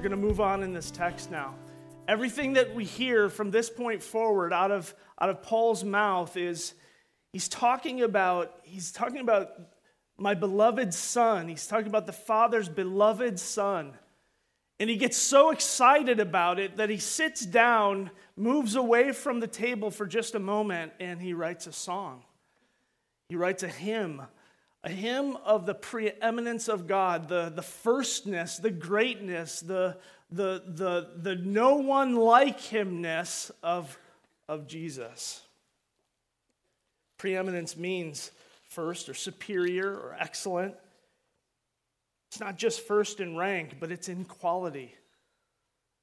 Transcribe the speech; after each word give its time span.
We're 0.00 0.08
going 0.08 0.22
to 0.22 0.28
move 0.28 0.40
on 0.40 0.62
in 0.62 0.72
this 0.72 0.90
text 0.90 1.30
now. 1.30 1.54
Everything 2.08 2.54
that 2.54 2.74
we 2.74 2.86
hear 2.86 3.28
from 3.28 3.50
this 3.50 3.68
point 3.68 4.02
forward 4.02 4.50
out 4.50 4.70
of, 4.70 4.94
out 5.20 5.28
of 5.28 5.42
Paul's 5.42 5.84
mouth 5.84 6.38
is 6.38 6.72
he's 7.34 7.50
talking 7.50 8.00
about 8.00 8.60
he's 8.62 8.92
talking 8.92 9.20
about 9.20 9.50
my 10.16 10.32
beloved 10.32 10.94
son. 10.94 11.48
He's 11.48 11.66
talking 11.66 11.88
about 11.88 12.06
the 12.06 12.14
father's 12.14 12.66
beloved 12.66 13.38
son. 13.38 13.92
And 14.78 14.88
he 14.88 14.96
gets 14.96 15.18
so 15.18 15.50
excited 15.50 16.18
about 16.18 16.58
it 16.58 16.78
that 16.78 16.88
he 16.88 16.96
sits 16.96 17.44
down, 17.44 18.10
moves 18.36 18.76
away 18.76 19.12
from 19.12 19.38
the 19.38 19.46
table 19.46 19.90
for 19.90 20.06
just 20.06 20.34
a 20.34 20.40
moment, 20.40 20.92
and 20.98 21.20
he 21.20 21.34
writes 21.34 21.66
a 21.66 21.72
song. 21.74 22.22
He 23.28 23.36
writes 23.36 23.62
a 23.64 23.68
hymn 23.68 24.22
a 24.82 24.88
hymn 24.88 25.36
of 25.44 25.66
the 25.66 25.74
preeminence 25.74 26.68
of 26.68 26.86
God, 26.86 27.28
the, 27.28 27.52
the 27.54 27.62
firstness, 27.62 28.56
the 28.56 28.70
greatness, 28.70 29.60
the, 29.60 29.96
the, 30.30 30.62
the, 30.66 31.10
the 31.16 31.36
no 31.36 31.76
one 31.76 32.16
like 32.16 32.60
himness 32.60 33.50
of, 33.62 33.98
of 34.48 34.66
Jesus. 34.66 35.42
Preeminence 37.18 37.76
means 37.76 38.30
first 38.68 39.08
or 39.08 39.14
superior 39.14 39.92
or 39.92 40.16
excellent. 40.18 40.74
It's 42.28 42.40
not 42.40 42.56
just 42.56 42.86
first 42.86 43.20
in 43.20 43.36
rank, 43.36 43.76
but 43.80 43.90
it's 43.90 44.08
in 44.08 44.24
quality. 44.24 44.94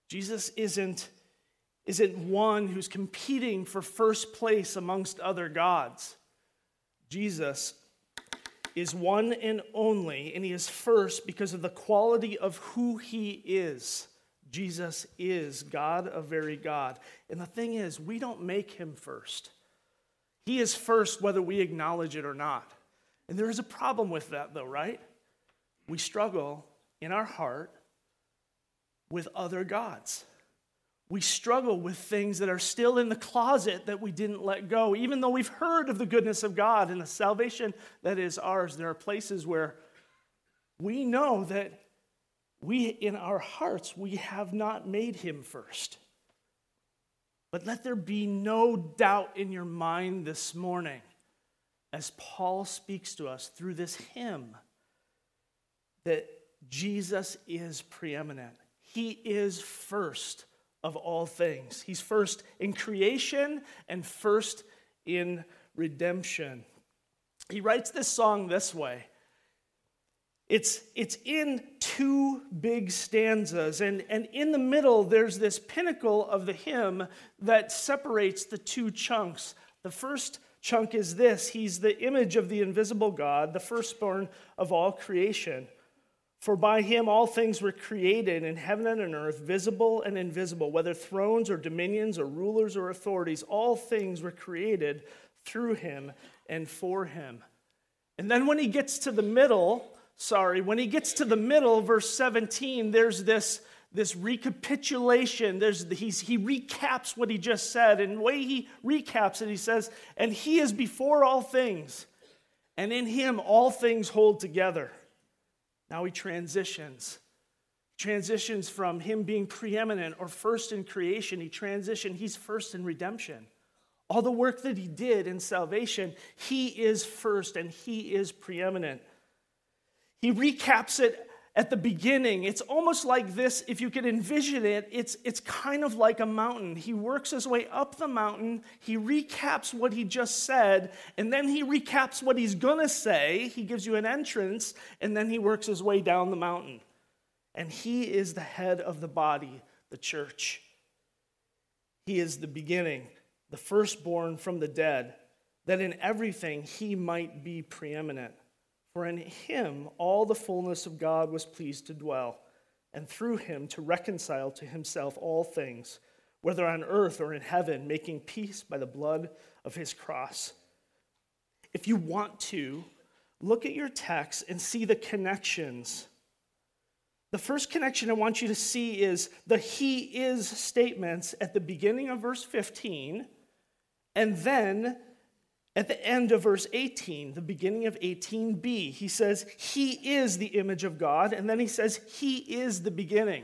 Jesus 0.07 0.49
isn't, 0.49 1.09
isn't 1.85 2.17
one 2.17 2.67
who's 2.67 2.87
competing 2.87 3.65
for 3.65 3.81
first 3.81 4.33
place 4.33 4.75
amongst 4.75 5.19
other 5.19 5.49
gods. 5.49 6.15
Jesus 7.09 7.73
is 8.77 8.93
one 8.93 9.33
and 9.33 9.63
only, 9.73 10.35
and 10.35 10.45
he 10.45 10.51
is 10.51 10.69
first 10.69 11.25
because 11.25 11.55
of 11.55 11.63
the 11.63 11.69
quality 11.69 12.37
of 12.37 12.57
who 12.57 12.97
he 12.97 13.41
is. 13.43 14.07
Jesus 14.51 15.07
is 15.17 15.63
God 15.63 16.07
a 16.13 16.21
very 16.21 16.55
God. 16.55 16.99
And 17.27 17.41
the 17.41 17.47
thing 17.47 17.73
is, 17.73 17.99
we 17.99 18.19
don't 18.19 18.43
make 18.43 18.69
him 18.69 18.93
first. 18.93 19.49
He 20.45 20.59
is 20.59 20.75
first 20.75 21.23
whether 21.23 21.41
we 21.41 21.59
acknowledge 21.59 22.15
it 22.15 22.23
or 22.23 22.35
not. 22.35 22.71
And 23.27 23.37
there 23.37 23.49
is 23.49 23.57
a 23.57 23.63
problem 23.63 24.11
with 24.11 24.29
that, 24.29 24.53
though, 24.53 24.63
right? 24.63 25.01
We 25.89 25.97
struggle 25.97 26.63
in 27.01 27.11
our 27.11 27.25
heart 27.25 27.71
with 29.09 29.27
other 29.35 29.63
gods 29.63 30.23
we 31.09 31.21
struggle 31.21 31.79
with 31.79 31.97
things 31.97 32.39
that 32.39 32.49
are 32.49 32.59
still 32.59 32.97
in 32.97 33.07
the 33.07 33.15
closet 33.15 33.85
that 33.85 34.01
we 34.01 34.11
didn't 34.11 34.43
let 34.43 34.67
go. 34.67 34.95
Even 34.95 35.21
though 35.21 35.29
we've 35.29 35.47
heard 35.47 35.89
of 35.89 35.97
the 35.97 36.05
goodness 36.05 36.43
of 36.43 36.55
God 36.55 36.89
and 36.89 36.99
the 36.99 37.05
salvation 37.05 37.73
that 38.03 38.19
is 38.19 38.37
ours, 38.37 38.75
there 38.75 38.89
are 38.89 38.93
places 38.93 39.47
where 39.47 39.75
we 40.79 41.05
know 41.05 41.45
that 41.45 41.81
we, 42.61 42.87
in 42.87 43.15
our 43.15 43.39
hearts, 43.39 43.95
we 43.95 44.17
have 44.17 44.53
not 44.53 44.87
made 44.87 45.15
him 45.15 45.43
first. 45.43 45.97
But 47.51 47.65
let 47.65 47.83
there 47.83 47.95
be 47.95 48.27
no 48.27 48.75
doubt 48.75 49.37
in 49.37 49.51
your 49.51 49.65
mind 49.65 50.25
this 50.25 50.53
morning 50.53 51.01
as 51.93 52.11
Paul 52.17 52.65
speaks 52.65 53.15
to 53.15 53.29
us 53.29 53.47
through 53.47 53.75
this 53.75 53.95
hymn 53.95 54.57
that 56.03 56.27
Jesus 56.69 57.37
is 57.47 57.81
preeminent. 57.81 58.53
He 58.81 59.11
is 59.11 59.61
first 59.61 60.45
of 60.87 60.95
all 60.95 61.25
things. 61.25 61.81
He's 61.81 61.99
first 61.99 62.43
in 62.61 62.71
creation 62.71 63.61
and 63.89 64.05
first 64.05 64.63
in 65.05 65.43
redemption. 65.75 66.63
He 67.49 67.59
writes 67.59 67.91
this 67.91 68.07
song 68.07 68.47
this 68.47 68.73
way. 68.73 69.03
It's, 70.47 70.79
it's 70.95 71.17
in 71.25 71.61
two 71.81 72.41
big 72.61 72.89
stanzas, 72.89 73.81
and, 73.81 74.05
and 74.07 74.29
in 74.31 74.53
the 74.53 74.57
middle, 74.57 75.03
there's 75.03 75.39
this 75.39 75.59
pinnacle 75.59 76.25
of 76.29 76.45
the 76.45 76.53
hymn 76.53 77.05
that 77.41 77.73
separates 77.73 78.45
the 78.45 78.57
two 78.57 78.89
chunks. 78.89 79.55
The 79.83 79.91
first 79.91 80.39
chunk 80.61 80.95
is 80.95 81.17
this 81.17 81.49
He's 81.49 81.81
the 81.81 82.01
image 82.01 82.37
of 82.37 82.47
the 82.47 82.61
invisible 82.61 83.11
God, 83.11 83.51
the 83.51 83.59
firstborn 83.59 84.29
of 84.57 84.71
all 84.71 84.93
creation. 84.93 85.67
For 86.39 86.55
by 86.55 86.81
him 86.81 87.09
all 87.09 87.25
things 87.25 87.61
were 87.61 87.71
created 87.71 88.43
in 88.43 88.55
heaven 88.55 88.87
and 88.87 89.01
on 89.01 89.15
earth, 89.15 89.39
visible 89.39 90.03
and 90.03 90.17
invisible, 90.17 90.71
whether 90.71 90.93
thrones 90.93 91.49
or 91.49 91.57
dominions 91.57 92.19
or 92.19 92.25
rulers 92.25 92.77
or 92.77 92.89
authorities, 92.89 93.43
all 93.43 93.75
things 93.75 94.21
were 94.21 94.31
created 94.31 95.03
through 95.45 95.75
him 95.75 96.11
and 96.47 96.69
for 96.69 97.05
him. 97.05 97.43
And 98.19 98.29
then 98.29 98.45
when 98.45 98.59
he 98.59 98.67
gets 98.67 98.99
to 98.99 99.11
the 99.11 99.23
middle, 99.23 99.91
sorry, 100.15 100.61
when 100.61 100.77
he 100.77 100.87
gets 100.87 101.13
to 101.13 101.25
the 101.25 101.35
middle, 101.35 101.81
verse 101.81 102.09
17, 102.09 102.91
there's 102.91 103.23
this, 103.23 103.61
this 103.91 104.15
recapitulation. 104.15 105.57
There's, 105.59 105.91
he's, 105.91 106.19
he 106.19 106.37
recaps 106.37 107.17
what 107.17 107.29
he 107.29 107.37
just 107.37 107.71
said. 107.71 107.99
And 107.99 108.17
the 108.17 108.21
way 108.21 108.43
he 108.43 108.67
recaps 108.85 109.41
it, 109.41 109.49
he 109.49 109.57
says, 109.57 109.89
And 110.17 110.31
he 110.31 110.59
is 110.59 110.71
before 110.71 111.23
all 111.23 111.41
things, 111.41 112.05
and 112.75 112.93
in 112.93 113.07
him 113.07 113.39
all 113.39 113.71
things 113.71 114.09
hold 114.09 114.39
together. 114.39 114.91
Now 115.89 116.03
he 116.03 116.11
transitions. 116.11 117.19
Transitions 117.97 118.69
from 118.69 118.99
him 118.99 119.23
being 119.23 119.47
preeminent 119.47 120.15
or 120.19 120.27
first 120.27 120.71
in 120.71 120.83
creation, 120.83 121.41
he 121.41 121.49
transitioned, 121.49 122.15
he's 122.15 122.35
first 122.35 122.75
in 122.75 122.83
redemption. 122.83 123.47
All 124.09 124.21
the 124.21 124.31
work 124.31 124.61
that 124.63 124.77
he 124.77 124.87
did 124.87 125.27
in 125.27 125.39
salvation, 125.39 126.13
he 126.35 126.67
is 126.67 127.03
first 127.03 127.57
and 127.57 127.71
he 127.71 128.13
is 128.13 128.31
preeminent. 128.31 129.01
He 130.21 130.31
recaps 130.31 130.99
it 130.99 131.29
at 131.57 131.71
the 131.71 131.75
beginning. 131.75 132.43
It's 132.43 132.61
almost 132.61 133.03
like 133.03 133.33
this, 133.33 133.63
if 133.67 133.81
you 133.81 133.89
could 133.89 134.05
envision 134.05 134.63
it, 134.63 134.87
it's, 134.91 135.17
it's 135.23 135.39
kind 135.39 135.83
of 135.83 135.95
like 135.95 136.19
a 136.19 136.25
mountain. 136.25 136.75
He 136.75 136.93
works 136.93 137.31
his 137.31 137.47
way 137.47 137.67
up 137.71 137.97
the 137.97 138.07
mountain, 138.07 138.61
he 138.79 138.95
recaps 138.95 139.73
what 139.73 139.91
he 139.91 140.03
just 140.03 140.43
said, 140.43 140.91
and 141.17 141.33
then 141.33 141.47
he 141.47 141.63
recaps 141.63 142.21
what 142.21 142.37
he's 142.37 142.53
to 142.55 142.87
say. 142.87 143.51
He 143.55 143.63
gives 143.63 143.87
you 143.87 143.95
an 143.95 144.05
entrance, 144.05 144.75
and 145.01 145.17
then 145.17 145.31
he 145.31 145.39
works 145.39 145.65
his 145.65 145.81
way 145.81 145.99
down 145.99 146.29
the 146.29 146.37
mountain. 146.37 146.79
And 147.55 147.71
he 147.71 148.03
is 148.03 148.35
the 148.35 148.41
head 148.41 148.79
of 148.79 149.01
the 149.01 149.07
body, 149.07 149.63
the 149.89 149.97
church. 149.97 150.61
He 152.05 152.19
is 152.19 152.37
the 152.37 152.47
beginning, 152.47 153.07
the 153.49 153.57
firstborn 153.57 154.37
from 154.37 154.59
the 154.59 154.67
dead, 154.67 155.15
that 155.65 155.81
in 155.81 155.99
everything 156.01 156.61
he 156.61 156.95
might 156.95 157.43
be 157.43 157.63
preeminent. 157.63 158.35
For 158.97 159.05
in 159.05 159.17
him 159.19 159.89
all 159.99 160.25
the 160.25 160.33
fullness 160.33 160.87
of 160.87 160.97
God 160.97 161.29
was 161.29 161.45
pleased 161.45 161.85
to 161.85 161.93
dwell, 161.93 162.39
and 162.95 163.07
through 163.07 163.37
him 163.37 163.67
to 163.67 163.81
reconcile 163.83 164.49
to 164.49 164.65
himself 164.65 165.15
all 165.21 165.43
things, 165.43 165.99
whether 166.41 166.65
on 166.65 166.83
earth 166.83 167.21
or 167.21 167.35
in 167.35 167.43
heaven, 167.43 167.87
making 167.87 168.21
peace 168.21 168.63
by 168.63 168.79
the 168.79 168.87
blood 168.87 169.29
of 169.63 169.75
his 169.75 169.93
cross. 169.93 170.53
If 171.75 171.87
you 171.87 171.95
want 171.95 172.39
to, 172.39 172.83
look 173.39 173.67
at 173.67 173.75
your 173.75 173.87
text 173.87 174.45
and 174.49 174.59
see 174.59 174.83
the 174.83 174.95
connections. 174.95 176.07
The 177.31 177.37
first 177.37 177.69
connection 177.69 178.09
I 178.09 178.13
want 178.13 178.41
you 178.41 178.47
to 178.47 178.55
see 178.55 179.03
is 179.03 179.29
the 179.45 179.59
he 179.59 180.05
is 180.05 180.49
statements 180.49 181.35
at 181.39 181.53
the 181.53 181.59
beginning 181.59 182.09
of 182.09 182.19
verse 182.19 182.43
15, 182.43 183.27
and 184.15 184.37
then 184.37 184.97
at 185.77 185.87
the 185.87 186.03
end 186.03 186.31
of 186.31 186.41
verse 186.41 186.65
18, 186.73 187.35
the 187.35 187.41
beginning 187.41 187.85
of 187.85 187.99
18b, 187.99 188.91
he 188.93 189.07
says, 189.07 189.45
He 189.59 190.15
is 190.15 190.39
the 190.39 190.47
image 190.47 190.83
of 190.83 190.97
God, 190.97 191.33
and 191.33 191.47
then 191.47 191.59
he 191.59 191.67
says, 191.67 192.01
He 192.07 192.37
is 192.37 192.81
the 192.81 192.89
beginning. 192.89 193.43